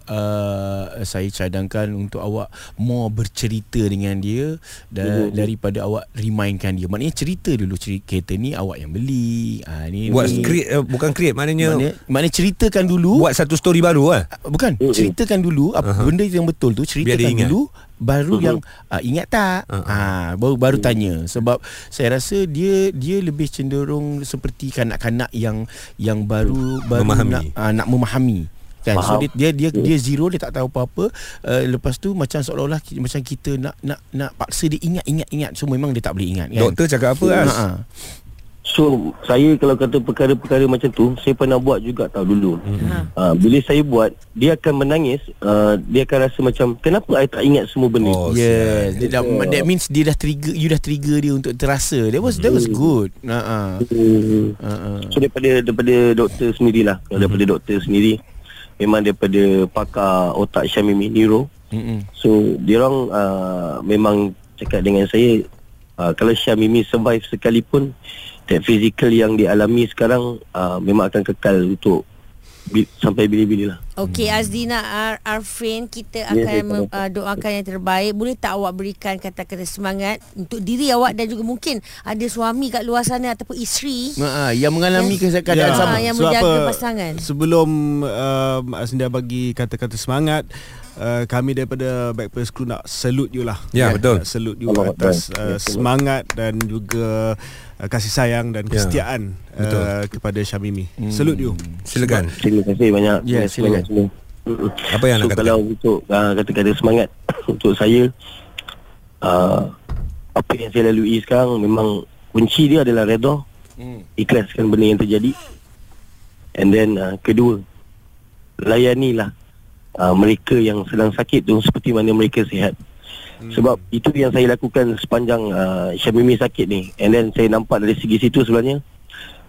uh, 0.06 0.84
saya 1.02 1.28
cadangkan 1.30 1.92
untuk 1.92 2.20
awak 2.20 2.50
more 2.74 3.06
bercerita 3.08 3.80
dengan 3.84 4.18
dia 4.18 4.58
da, 4.88 5.30
daripada 5.30 5.84
awak 5.84 6.10
remindkan 6.14 6.74
dia. 6.74 6.86
Maknanya 6.86 7.14
cerita 7.14 7.50
dulu 7.54 7.74
cerita 7.74 8.02
kereta 8.06 8.34
ni 8.34 8.54
awak 8.54 8.82
yang 8.82 8.90
beli. 8.90 9.62
Ha 9.66 9.86
ni 9.88 10.10
Buat 10.10 10.30
ni. 10.30 10.42
create 10.42 10.68
uh, 10.72 10.82
bukan 10.82 11.10
create 11.10 11.34
maknanya 11.36 11.74
Maknanya, 11.74 11.92
maknanya 12.06 12.32
ceritakan 12.34 12.84
dulu 12.86 13.12
buat 13.26 13.34
satu 13.34 13.54
story 13.54 13.78
baru 13.78 14.04
ah. 14.10 14.22
Ah, 14.26 14.38
Bukan 14.46 14.76
Ceritakan 14.90 15.38
dulu 15.40 15.72
Apa 15.72 15.90
uh-huh. 15.92 16.06
benda 16.08 16.24
yang 16.24 16.46
betul 16.46 16.72
tu 16.72 16.82
Biar 16.82 17.14
dia 17.14 17.30
Ceritakan 17.30 17.32
ingat. 17.34 17.48
dulu 17.48 17.62
Baru 17.98 18.38
uh-huh. 18.38 18.46
yang 18.46 18.58
uh, 18.90 19.02
Ingat 19.02 19.26
tak 19.30 19.60
uh-huh. 19.70 20.34
Baru 20.34 20.58
baru 20.58 20.78
tanya 20.82 21.24
Sebab 21.30 21.62
Saya 21.88 22.18
rasa 22.18 22.42
dia 22.44 22.90
Dia 22.90 23.22
lebih 23.22 23.46
cenderung 23.46 24.22
Seperti 24.26 24.74
kanak-kanak 24.74 25.30
yang 25.30 25.70
Yang 25.94 26.26
baru 26.26 26.82
baru 26.86 27.06
Memahami. 27.06 27.30
nak, 27.30 27.42
uh, 27.54 27.72
nak 27.72 27.86
memahami 27.86 28.50
Kan? 28.84 29.00
So 29.00 29.16
Faham. 29.16 29.20
dia 29.24 29.30
dia 29.32 29.48
dia, 29.56 29.68
dia 29.72 29.96
zero 29.96 30.28
dia 30.28 30.36
tak 30.36 30.60
tahu 30.60 30.68
apa-apa. 30.68 31.08
Uh, 31.40 31.64
lepas 31.72 31.96
tu 31.96 32.12
macam 32.12 32.44
seolah-olah 32.44 32.84
macam 33.00 33.20
kita 33.24 33.56
nak 33.56 33.74
nak 33.80 33.98
nak 34.12 34.36
paksa 34.36 34.68
dia 34.68 34.76
ingat 34.84 35.08
ingat 35.08 35.28
ingat. 35.32 35.50
So 35.56 35.64
memang 35.64 35.96
dia 35.96 36.04
tak 36.04 36.12
boleh 36.12 36.28
ingat 36.36 36.52
kan. 36.52 36.62
Doktor 36.68 36.86
cakap 36.92 37.16
apa 37.16 37.26
As? 37.32 37.48
Ha. 37.56 37.68
So 38.64 39.12
saya 39.28 39.60
kalau 39.60 39.76
kata 39.76 40.00
perkara-perkara 40.00 40.64
macam 40.64 40.88
tu 40.88 41.12
Saya 41.20 41.36
pernah 41.36 41.60
buat 41.60 41.84
juga 41.84 42.08
tau 42.08 42.24
dulu 42.24 42.56
hmm. 42.56 43.12
uh, 43.12 43.36
Bila 43.36 43.60
saya 43.60 43.84
buat 43.84 44.16
Dia 44.32 44.56
akan 44.56 44.80
menangis 44.80 45.20
uh, 45.44 45.76
Dia 45.84 46.08
akan 46.08 46.18
rasa 46.24 46.38
macam 46.40 46.66
Kenapa 46.80 47.12
saya 47.12 47.28
tak 47.28 47.44
ingat 47.44 47.68
semua 47.68 47.92
benda 47.92 48.08
Oh, 48.08 48.32
Yes, 48.32 48.96
dia 48.96 49.20
dah, 49.20 49.22
that 49.52 49.68
means 49.68 49.84
dia 49.92 50.08
dah 50.08 50.16
trigger 50.16 50.56
you 50.56 50.72
dah 50.72 50.80
trigger 50.80 51.20
dia 51.20 51.36
untuk 51.36 51.52
terasa. 51.60 52.08
That 52.08 52.24
was 52.24 52.40
that 52.40 52.56
was 52.56 52.64
good. 52.64 53.12
Ha 53.20 53.36
ah. 53.36 53.70
Hmm. 53.84 54.56
Ha 54.56 54.72
ah. 54.72 54.98
So 55.12 55.20
daripada 55.20 55.60
daripada 55.60 55.94
doktor 56.16 56.56
sendirilah 56.56 57.04
Kalau 57.04 57.20
daripada 57.20 57.44
doktor 57.44 57.84
sendiri 57.84 58.16
Memang 58.80 59.04
daripada 59.04 59.68
pakar 59.68 60.32
otak 60.40 60.72
Syamimi 60.72 61.12
Neuro 61.12 61.52
Mm-mm. 61.68 62.06
So 62.16 62.56
diorang 62.64 63.12
uh, 63.12 63.84
memang 63.84 64.32
cakap 64.56 64.86
dengan 64.86 65.04
saya 65.10 65.42
uh, 65.96 66.12
Kalau 66.12 66.32
Syamimi 66.32 66.82
survive 66.82 67.22
sekalipun 67.24 67.94
That 68.44 68.60
physical 68.60 69.08
yang 69.08 69.34
dialami 69.34 69.86
sekarang 69.86 70.36
uh, 70.50 70.78
Memang 70.78 71.08
akan 71.08 71.22
kekal 71.24 71.64
untuk 71.66 72.04
bi- 72.66 72.88
Sampai 72.94 73.24
bila-bila 73.24 73.72
lah 73.72 73.78
Okey 73.94 74.26
Azdina 74.26 74.82
Ar- 74.82 75.22
Arfin 75.22 75.86
kita 75.86 76.26
Ya, 76.26 76.26
akan 76.26 76.42
saya 76.44 76.62
mem- 76.62 76.90
uh, 76.90 77.06
doakan 77.08 77.50
yang 77.54 77.62
terbaik. 77.62 78.10
Boleh 78.10 78.34
tak 78.34 78.58
awak 78.58 78.74
berikan 78.74 79.14
kata-kata 79.16 79.62
semangat 79.62 80.18
untuk 80.34 80.58
diri 80.58 80.90
awak 80.90 81.14
dan 81.14 81.30
juga 81.30 81.46
mungkin 81.46 81.78
ada 82.02 82.26
suami 82.26 82.74
kat 82.74 82.82
luar 82.82 83.06
sana 83.06 83.30
ataupun 83.30 83.54
isteri 83.54 84.10
Ha 84.18 84.26
ah, 84.26 84.50
yang 84.50 84.74
mengalami 84.74 85.14
Yang- 85.14 85.46
keadaan 85.46 85.70
Ya. 85.70 85.78
sama. 85.78 85.94
Ah, 85.94 86.02
yang 86.02 86.18
Sebab 86.18 86.26
menjaga 86.26 86.58
pasangan. 86.66 87.12
Sebelum 87.16 87.68
um, 88.02 88.64
Asinda 88.74 89.06
bagi 89.06 89.54
kata-kata 89.54 89.94
semangat 89.94 90.42
Uh, 90.94 91.26
kami 91.26 91.52
daripada 91.52 92.14
Backpast 92.14 92.54
Crew 92.54 92.64
nak 92.64 92.86
salute 92.86 93.34
you 93.34 93.42
lah 93.42 93.58
Ya, 93.70 93.90
betul. 93.90 94.22
Nak 94.22 94.30
salute 94.30 94.62
you 94.62 94.70
Allah 94.70 94.94
atas 94.94 95.26
uh, 95.34 95.58
semangat 95.58 96.22
dan 96.30 96.54
juga 96.60 97.34
uh, 97.76 97.88
kasih 97.90 98.08
sayang 98.08 98.54
dan 98.54 98.62
Ya, 98.64 98.78
kesetiaan 98.78 99.34
betul. 99.50 99.82
uh, 99.82 100.04
kepada 100.06 100.38
Syamimi 100.40 100.86
Salute 101.10 101.40
you 101.40 101.52
Silakan. 101.82 102.30
Terima 102.38 102.62
kasih 102.62 102.94
banyak 102.94 103.18
Ya, 103.22 103.42
Terima 103.42 103.42
kasih 103.42 103.50
silakan. 103.50 103.66
banyak 103.66 103.84
semua. 103.84 104.06
Apa 104.94 105.04
yang 105.04 105.18
nak 105.18 105.24
so, 105.24 105.30
katakan? 105.30 105.42
Kalau 105.42 105.58
untuk 105.66 105.98
uh, 106.06 106.30
kata-kata 106.32 106.70
semangat 106.76 107.08
Untuk 107.50 107.72
saya 107.74 108.02
uh, 109.20 109.62
Apa 110.30 110.52
yang 110.54 110.70
saya 110.70 110.94
lalui 110.94 111.18
sekarang 111.18 111.58
Memang 111.58 111.88
kunci 112.30 112.70
dia 112.70 112.86
adalah 112.86 113.02
redha 113.04 113.42
Hmm. 113.74 114.06
Ikhlaskan 114.14 114.70
benda 114.70 114.86
yang 114.86 115.00
terjadi 115.02 115.34
And 116.54 116.70
then 116.70 116.94
uh, 116.94 117.18
kedua 117.18 117.58
Layanilah 118.62 119.34
uh, 119.98 120.14
Mereka 120.14 120.58
yang 120.60 120.82
sedang 120.88 121.10
sakit 121.14 121.44
tu 121.44 121.58
Seperti 121.62 121.94
mana 121.94 122.10
mereka 122.14 122.42
sihat. 122.46 122.74
Sebab 123.44 123.76
itu 123.92 124.08
yang 124.16 124.32
saya 124.32 124.56
lakukan 124.56 124.96
sepanjang 124.96 125.42
uh, 125.52 125.92
Syamimi 126.00 126.38
sakit 126.38 126.64
ni. 126.64 126.88
And 126.96 127.12
then 127.12 127.28
saya 127.34 127.52
nampak 127.52 127.84
dari 127.84 127.92
segi 127.98 128.16
situ 128.16 128.40
sebenarnya 128.46 128.80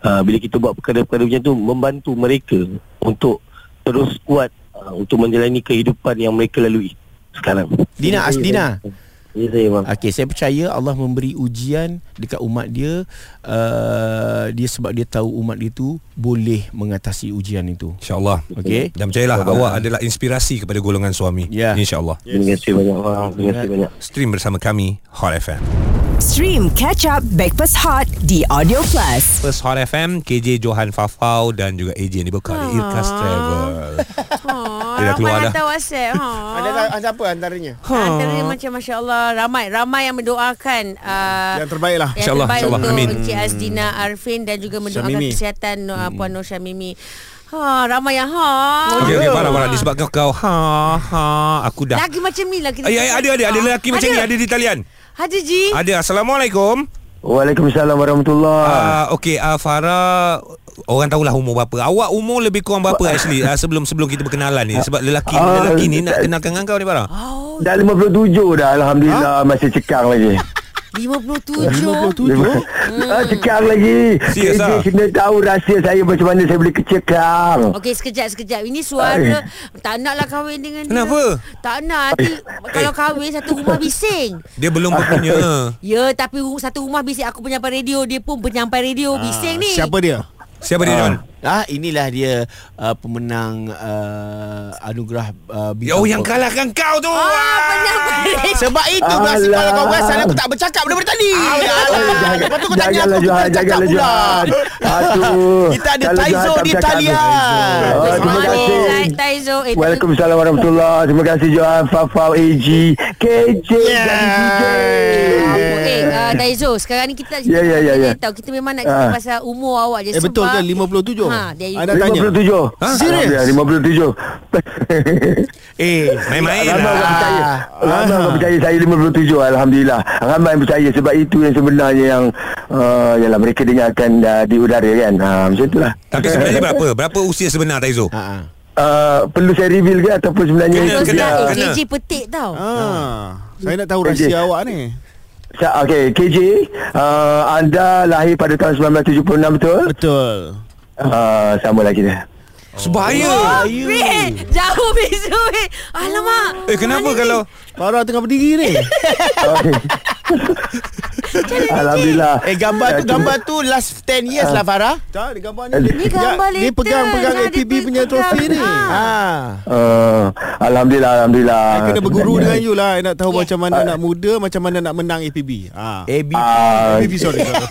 uh, 0.03 0.19
Bila 0.25 0.37
kita 0.41 0.59
buat 0.59 0.75
perkara-perkara 0.75 1.23
macam 1.23 1.41
tu 1.41 1.53
Membantu 1.55 2.11
mereka 2.17 2.59
untuk 2.99 3.39
terus 3.87 4.19
kuat 4.27 4.51
uh, 4.75 4.91
Untuk 4.91 5.21
menjalani 5.21 5.63
kehidupan 5.63 6.19
yang 6.19 6.35
mereka 6.35 6.59
lalui 6.59 6.91
sekarang. 7.35 7.67
Dina, 7.99 8.23
As 8.23 8.39
Dina. 8.39 8.79
Saya 8.79 9.04
Okey, 9.35 10.11
saya 10.15 10.25
percaya 10.25 10.71
Allah 10.71 10.95
memberi 10.95 11.35
ujian 11.35 11.99
dekat 12.15 12.39
umat 12.39 12.71
dia 12.71 13.03
uh, 13.43 14.47
dia 14.55 14.67
sebab 14.71 14.95
dia 14.95 15.03
tahu 15.03 15.27
umat 15.43 15.59
dia 15.59 15.69
tu 15.75 15.99
boleh 16.15 16.63
mengatasi 16.71 17.35
ujian 17.35 17.67
itu. 17.67 17.91
InsyaAllah. 17.99 18.39
Okey. 18.55 18.95
Dan 18.95 19.11
percayalah 19.11 19.43
awak 19.43 19.71
adalah 19.83 19.99
inspirasi 19.99 20.63
kepada 20.63 20.79
golongan 20.79 21.11
suami. 21.11 21.51
Ya. 21.51 21.75
InsyaAllah. 21.75 22.15
Terima 22.23 22.55
kasih 22.55 22.71
banyak 22.71 22.97
Terima 23.35 23.51
kasih 23.51 23.69
banyak 23.69 23.91
Stream 23.99 24.29
bersama 24.31 24.57
kami 24.57 25.03
Hot 25.19 25.35
FM. 25.35 25.59
Stream 26.23 26.71
Catch 26.71 27.03
Up 27.03 27.21
Backpass 27.35 27.75
Hot 27.83 28.07
di 28.23 28.47
Audio 28.47 28.79
Plus. 28.87 29.43
First 29.43 29.59
Hot 29.67 29.75
FM, 29.75 30.23
KJ 30.23 30.63
Johan 30.63 30.95
Fafau 30.95 31.51
dan 31.51 31.75
juga 31.75 31.91
AJ 31.91 32.23
yang 32.23 32.27
dibuka 32.31 32.55
oleh 32.55 32.71
Irkas 32.71 33.09
Travel. 33.11 33.63
Ha, 34.95 34.97
Dia 34.97 35.05
dah 35.05 35.15
keluar 35.17 35.35
dah. 35.35 35.43
hantar 35.45 35.63
WhatsApp. 35.67 36.13
Ha. 36.15 36.29
ada 36.89 37.07
apa 37.11 37.23
antaranya? 37.27 37.73
Antara 37.83 38.39
macam 38.45 38.69
Masya 38.71 38.93
Allah 38.95 39.23
Ramai 39.35 39.63
Ramai 39.67 40.01
yang 40.05 40.15
mendoakan 40.15 40.83
uh, 40.95 41.55
Yang 41.59 41.69
terbaik 41.69 41.97
lah 41.97 42.09
Yang 42.09 42.19
InsyaAllah, 42.21 42.47
terbaik 42.47 42.61
insyaAllah. 42.61 42.79
untuk 42.81 42.91
Amin. 42.95 43.07
Encik 43.11 43.35
Azdina 43.35 43.85
Arifin 43.99 44.39
Dan 44.41 44.57
juga 44.57 44.77
mendoakan 44.79 45.11
Syamimi. 45.11 45.29
kesihatan 45.29 45.77
uh, 45.85 46.09
Puan 46.09 46.31
Nur 46.31 46.41
Syamimi 46.41 46.95
Ha, 47.45 47.85
ramai 47.85 48.15
yang 48.15 48.25
ha. 48.27 48.49
Okey 48.97 49.15
okey 49.17 49.29
parah 49.29 49.53
parah 49.53 49.69
disebabkan 49.69 50.09
kau 50.09 50.33
ha 50.33 50.55
ha 50.97 51.25
aku 51.61 51.85
dah. 51.85 51.99
Lagi 51.99 52.17
macam 52.17 52.41
ni 52.47 52.57
lah 52.57 52.73
kita. 52.73 52.83
Ay, 52.83 52.97
ay, 52.97 53.09
ada 53.13 53.27
ada 53.31 53.43
ada 53.47 53.59
lelaki 53.61 53.93
macam 53.93 54.07
ni 54.07 54.17
ada 54.17 54.33
di 54.33 54.47
talian. 54.49 54.81
Ada 55.13 55.37
Ji. 55.39 55.69
Ada. 55.69 56.01
Assalamualaikum. 56.01 56.89
Waalaikumsalam 57.21 57.93
warahmatullahi 57.93 58.65
Ah 58.65 59.05
okey 59.11 59.37
uh, 59.37 59.57
Farah 59.57 60.41
orang 60.85 61.07
tahulah 61.07 61.33
umur 61.33 61.63
berapa. 61.63 61.87
Awak 61.87 62.09
umur 62.11 62.43
lebih 62.43 62.61
kurang 62.61 62.83
berapa 62.83 63.03
actually 63.07 63.41
uh, 63.41 63.55
sebelum 63.55 63.87
sebelum 63.87 64.11
kita 64.11 64.21
berkenalan 64.21 64.67
ni 64.67 64.75
sebab 64.83 64.99
lelaki 64.99 65.35
Ah, 65.35 65.63
lelaki 65.63 65.85
ni 65.87 66.03
nak 66.03 66.23
kenalkan 66.23 66.49
dengan 66.51 66.63
kau 66.67 66.77
ni 66.77 66.85
Farah. 66.85 67.07
Oh, 67.07 67.57
Dah 67.63 67.79
57 67.79 68.59
dah 68.59 68.69
Alhamdulillah 68.75 69.47
Masih 69.47 69.71
cekang 69.71 70.11
lagi 70.11 70.35
57. 70.95 71.83
57 71.83 73.11
ah, 73.11 73.23
Cekang 73.27 73.63
lagi 73.67 74.15
Serius 74.31 74.59
ah? 74.63 74.79
KJ 74.79 74.87
kena 74.87 75.05
tahu 75.11 75.35
rahsia 75.43 75.77
saya 75.83 76.01
Macam 76.07 76.25
mana 76.31 76.41
saya 76.47 76.57
boleh 76.59 76.75
kecekang 76.75 77.59
Okey 77.75 77.93
sekejap 77.95 78.27
sekejap. 78.31 78.61
Ini 78.63 78.79
suara 78.79 79.43
tak 79.83 79.99
naklah 79.99 80.27
kahwin 80.27 80.59
dengan 80.63 80.87
dia. 80.87 80.91
Kenapa? 80.91 81.21
Tak 81.59 81.77
nak 81.83 82.15
nanti 82.15 82.31
kalau 82.71 82.91
kahwin 82.95 83.31
satu 83.31 83.59
rumah 83.59 83.75
bising. 83.75 84.39
Dia 84.55 84.69
belum 84.71 84.91
berpunya. 84.95 85.35
Ya 85.83 86.11
tapi 86.15 86.39
satu 86.57 86.83
rumah 86.87 87.03
bising 87.03 87.27
aku 87.27 87.43
penyampai 87.43 87.83
radio 87.83 88.07
dia 88.07 88.23
pun 88.23 88.39
penyampai 88.39 88.91
radio 88.93 89.19
bising 89.19 89.59
ni. 89.59 89.75
Siapa 89.75 89.99
dia? 89.99 90.23
Siapa 90.65 90.81
dia 90.81 90.97
John? 90.97 91.13
Ah 91.45 91.61
inilah 91.67 92.09
dia 92.09 92.33
uh, 92.75 92.97
pemenang 92.97 93.69
uh, 93.69 94.73
anugerah 94.81 95.29
uh, 95.45 95.77
Oh 95.93 96.03
yang 96.03 96.19
kalahkan 96.19 96.73
kau 96.73 96.97
tu. 96.97 97.07
Ah, 97.07 97.29
penyampai 97.63 98.17
radio. 98.41 98.55
Sebab 98.57 98.85
itu 98.89 99.05
Alah. 99.05 99.37
kalau 99.37 99.71
kau 99.71 99.85
perasan 99.87 100.17
aku 100.19 100.33
tak 100.33 100.47
bercakap 100.49 100.83
daripada 100.83 101.07
tadi. 101.07 101.29
Alah. 101.31 102.33
Lepas 102.35 102.57
tu 102.57 102.65
kau 102.65 102.73
tanya 102.73 102.81
aku 102.81 102.89
Janganlah 102.89 103.15
aku 103.15 103.25
Johan 103.25 103.49
cakap 103.51 103.79
Aduh 104.95 105.67
Kita 105.71 105.89
ada 105.93 106.05
Taizo 106.15 106.53
di 106.59 106.73
talian. 106.73 107.13
Oh, 107.93 108.09
terima 108.11 108.33
kasih. 108.41 108.67
Taizo. 109.15 109.55
Waalaikumsalam 109.75 110.35
warahmatullahi 110.35 111.01
Terima 111.05 111.23
kasih 111.23 111.49
Johan 111.51 111.83
Fafau 111.87 112.33
AG 112.33 112.67
KJ 113.15 113.69
DJ 113.69 114.61
Apa, 115.45 115.77
eh, 115.85 116.01
uh, 116.05 116.31
Daizo, 116.33 116.71
sekarang 116.75 117.05
ni 117.07 117.15
kita 117.15 117.37
Ya, 117.41 117.61
ya, 117.61 117.77
ya, 117.79 117.93
ya. 117.95 118.11
tahu 118.17 118.33
kita 118.33 118.49
memang 118.49 118.73
nak 118.73 118.83
cerita 118.83 119.05
Ah. 119.05 119.11
pasal 119.11 119.37
umur 119.43 119.75
awak 119.77 120.01
je 120.03 120.11
Eh 120.11 120.23
betul 120.23 120.47
ke 120.47 120.57
57? 120.57 121.34
Ha, 121.35 121.51
dia 121.51 121.67
Anda 121.75 121.93
tanya 121.93 122.19
57 122.31 122.79
Ha? 122.79 122.89
Serius? 122.95 123.29
57 123.45 124.15
Eh, 125.75 126.07
Main-main 126.31 126.63
Ramai 126.63 126.87
orang 126.87 126.95
lah. 126.95 127.11
percaya 127.11 127.43
Ramai 127.77 128.15
orang 128.15 128.33
percaya 128.33 128.55
saya 128.57 128.77
57 128.79 129.27
Alhamdulillah 129.35 129.99
Ramai 130.23 130.49
yang 130.49 130.61
percaya 130.63 130.87
Sebab 130.89 131.13
itu 131.13 131.37
yang 131.41 131.53
sebenarnya 131.53 132.05
yang 132.07 132.23
uh, 132.69 133.13
Yalah 133.17 133.35
mereka 133.35 133.61
dengarkan 133.61 134.23
uh, 134.23 134.43
di 134.43 134.55
udara 134.55 134.87
kan 134.87 135.13
ha, 135.17 135.29
Macam 135.51 135.65
itulah 135.65 135.91
Tapi 136.07 136.25
sebenarnya 136.25 136.61
berapa? 136.63 136.85
Berapa 136.95 137.19
usia 137.21 137.51
sebenar 137.51 137.83
Taizo? 137.83 138.07
ha 138.09 138.23
ah. 138.23 138.41
uh, 138.73 139.19
Perlu 139.27 139.51
saya 139.51 139.67
reveal 139.67 139.99
ke 139.99 140.09
Ataupun 140.15 140.43
sebenarnya 140.47 140.79
Kena, 140.79 141.03
kena, 141.03 141.27
kena. 141.51 141.67
KJ 141.69 141.79
petik 141.85 142.23
tau. 142.29 142.51
Ah, 142.55 143.35
saya 143.57 143.75
nak 143.75 143.87
tahu 143.89 144.01
rahsia 144.01 144.27
KJ. 144.27 144.35
awak 144.37 144.61
ni. 144.63 144.79
Okay 145.55 146.03
KJ 146.11 146.37
uh, 146.91 147.41
Anda 147.51 148.03
lahir 148.05 148.35
pada 148.35 148.55
tahun 148.55 148.79
1976 149.03 149.27
betul? 149.55 149.81
Betul. 149.87 150.39
Uh, 150.95 151.59
sama 151.59 151.83
lah 151.83 151.91
kita 151.91 152.23
Sebahaya. 152.75 153.63
Weh, 153.63 154.35
jauh 154.51 154.89
beza 154.91 155.31
weh. 155.31 155.67
Alamak. 155.95 156.67
Eh 156.67 156.75
kenapa 156.75 157.07
Mana 157.07 157.15
ni? 157.15 157.19
kalau 157.23 157.39
Farah 157.71 158.03
tengah 158.03 158.19
berdiri 158.19 158.59
ni. 158.59 158.67
Alhamdulillah 161.67 162.33
Eh 162.43 162.55
gambar 162.55 162.87
tu 162.91 162.97
Eh, 162.97 163.07
gambar 163.07 163.35
tu 163.41 163.55
last 163.61 163.89
10 164.03 164.25
years 164.27 164.49
lah 164.49 164.61
Farah. 164.61 164.95
Tak, 165.07 165.37
gambar 165.37 165.63
Eh, 165.67 165.79
ni. 165.79 165.89
Ni 165.93 166.05
gambar 166.07 166.47
dia 166.49 166.59
latest. 166.61 166.75
pegang-pegang 166.75 167.33
Ah, 167.35 167.45
dia 167.45 167.61
APB 167.61 167.71
punya 167.81 168.03
pegang. 168.03 168.09
trofi 168.09 168.43
ni. 168.47 168.57
Ah. 168.57 168.87
Ha. 168.87 169.05
uh, 169.67 170.23
Alhamdulillah 170.57 171.11
Alhamdulillah 171.17 171.63
I 171.65 171.79
kena 171.85 172.01
berguru 172.01 172.33
dengan 172.37 172.59
you 172.59 172.73
lah 172.73 172.89
I 172.93 173.01
nak 173.01 173.15
tahu 173.15 173.31
Yeah. 173.31 173.41
macam 173.43 173.59
mana 173.59 173.79
nak 173.83 173.97
muda 173.97 174.31
Macam 174.37 174.61
mana 174.61 174.77
nak 174.79 174.93
menang 174.93 175.21
APB 175.21 175.51
ah. 175.71 176.03
AB 176.05 176.31
Ah, 176.33 176.97
APB 176.97 177.13
sorry 177.15 177.39
sorry. 177.41 177.67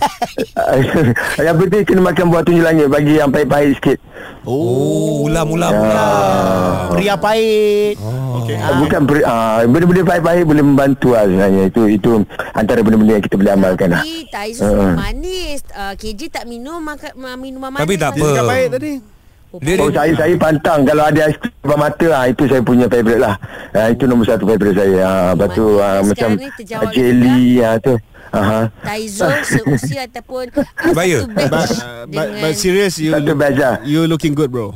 Yang 1.45 1.55
penting 1.59 1.81
kena 1.83 2.01
makan 2.03 2.25
buah 2.27 2.43
tunjuk 2.43 2.61
langit 2.61 2.87
Bagi 2.87 3.13
yang 3.15 3.29
pahit-pahit 3.29 3.73
sikit 3.75 3.97
Oh, 4.43 5.25
ulam 5.25 5.47
ulam 5.49 5.73
Ah. 5.73 5.81
ulam. 5.81 6.93
pria 6.93 7.15
pahit. 7.15 7.97
Okay. 8.37 8.55
Ah. 8.55 8.77
Bukan 8.77 8.99
beri, 9.03 9.21
ah, 9.21 9.63
benda-benda 9.63 10.05
pahit-pahit 10.05 10.45
boleh 10.45 10.61
membantu 10.61 11.09
lah 11.11 11.25
sebenarnya. 11.25 11.63
Itu 11.65 11.81
itu 11.87 12.09
antara 12.51 12.79
benda-benda 12.79 13.17
yang 13.17 13.25
kita 13.25 13.35
boleh 13.35 13.51
amalkan 13.51 13.87
lah. 13.89 14.01
Tapi 14.01 14.15
Taizo 14.29 14.63
Ah. 14.63 14.93
manis. 14.93 15.65
Uh, 15.67 15.93
KJ 15.93 16.29
tak 16.29 16.45
minum 16.45 16.77
makan 16.77 17.11
ma- 17.15 17.33
minuman 17.35 17.69
manis. 17.69 17.81
Tapi 17.81 17.93
tak 17.95 18.11
Dia 18.11 18.21
apa. 18.21 18.27
cakap 18.31 18.45
baik 18.47 18.67
tadi. 18.71 18.93
Dia- 19.55 19.79
Oh 19.79 19.87
saya 19.87 20.11
saya 20.13 20.35
pantang 20.35 20.83
kalau 20.83 21.03
ada 21.05 21.19
aiskrim 21.25 21.47
depan 21.55 21.77
mata 21.79 22.07
ah 22.11 22.25
itu 22.27 22.43
saya 22.43 22.59
punya 22.59 22.85
favourite 22.85 23.17
lah. 23.17 23.35
Ah, 23.71 23.87
itu 23.87 24.03
nombor 24.03 24.27
satu 24.27 24.43
favourite 24.43 24.75
saya. 24.75 24.99
Ah 24.99 25.31
lepas 25.31 25.49
tu 25.49 25.65
ah, 25.79 25.99
macam 26.01 26.29
jelly 26.91 27.63
ah 27.63 27.75
tu. 27.79 27.95
Aha. 28.35 28.67
Taizo 28.83 29.31
seusia 29.47 30.11
ataupun 30.11 30.51
uh, 30.59 30.67
batch 30.91 31.23
But, 31.31 31.71
uh, 31.79 32.03
but, 32.11 32.27
but 32.43 32.51
serious 32.59 32.99
you 32.99 33.15
look, 33.15 33.39
lah. 33.39 33.79
you 33.87 34.03
looking 34.05 34.35
good 34.35 34.51
bro. 34.51 34.75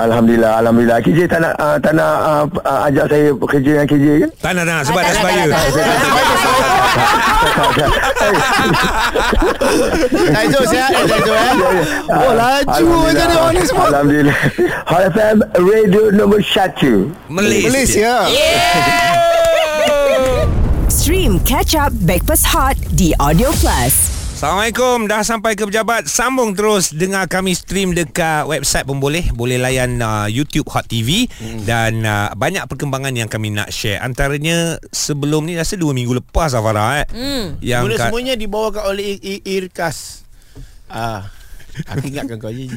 Alhamdulillah, 0.00 0.64
alhamdulillah. 0.64 0.96
KJ 1.04 1.28
tak 1.28 1.44
nak 1.44 1.52
uh, 1.60 1.76
tak 1.76 1.92
nak 1.92 2.08
uh, 2.24 2.48
uh, 2.64 2.88
ajak 2.88 3.04
saya 3.10 3.36
kerja 3.36 3.70
dengan 3.76 3.84
KJ 3.90 4.06
kan? 4.16 4.30
Tak 4.40 4.52
nak, 4.56 4.64
nak 4.64 4.80
sebab 4.88 5.02
Ah, 5.02 5.04
dah 5.04 5.12
sebaya. 5.18 5.44
Taizo 10.32 10.60
sihat 10.72 10.88
eh 10.94 11.04
Taizo 11.04 11.34
eh. 11.36 11.52
Oh, 12.16 12.32
laju 12.32 13.12
je 13.12 13.14
dia 13.18 13.36
orang 13.36 13.52
ni 13.52 13.60
semua. 13.66 13.92
Alhamdulillah. 13.92 14.36
Hot 14.88 15.02
FM 15.12 15.36
radio 15.58 16.02
nombor 16.16 16.40
satu. 16.48 17.12
Malaysia. 17.28 17.68
Malaysia. 17.68 19.19
Catch 21.44 21.74
Up 21.74 21.90
Backpass 22.04 22.46
Hot 22.46 22.78
di 22.94 23.10
Audio 23.18 23.50
Plus. 23.58 23.92
Assalamualaikum 24.32 25.04
Dah 25.04 25.20
sampai 25.20 25.52
ke 25.52 25.62
pejabat 25.62 26.08
Sambung 26.08 26.56
terus 26.56 26.90
Dengar 26.90 27.28
kami 27.28 27.52
stream 27.52 27.92
Dekat 27.92 28.48
website 28.48 28.82
pun 28.82 28.96
boleh 28.96 29.28
Boleh 29.30 29.60
layan 29.60 30.00
uh, 30.00 30.24
YouTube 30.24 30.64
Hot 30.72 30.88
TV 30.88 31.28
hmm. 31.28 31.62
Dan 31.62 32.02
uh, 32.02 32.32
Banyak 32.32 32.64
perkembangan 32.64 33.12
Yang 33.12 33.30
kami 33.30 33.52
nak 33.52 33.68
share 33.68 34.00
Antaranya 34.00 34.80
Sebelum 34.88 35.44
ni 35.44 35.54
Rasa 35.54 35.76
2 35.76 35.84
minggu 35.92 36.16
lepas 36.16 36.56
Farah 36.56 37.04
eh 37.04 37.06
Hmm. 37.12 37.60
Yang 37.60 37.82
Mula 37.84 37.94
kat, 37.94 38.00
semuanya 38.08 38.34
dibawakan 38.34 38.82
oleh 38.88 39.04
I- 39.12 39.20
I- 39.20 39.44
Irkas. 39.60 40.24
Ah. 40.88 41.28
Aku 41.86 42.02
ingatkan 42.02 42.40
kau 42.40 42.50
je. 42.50 42.66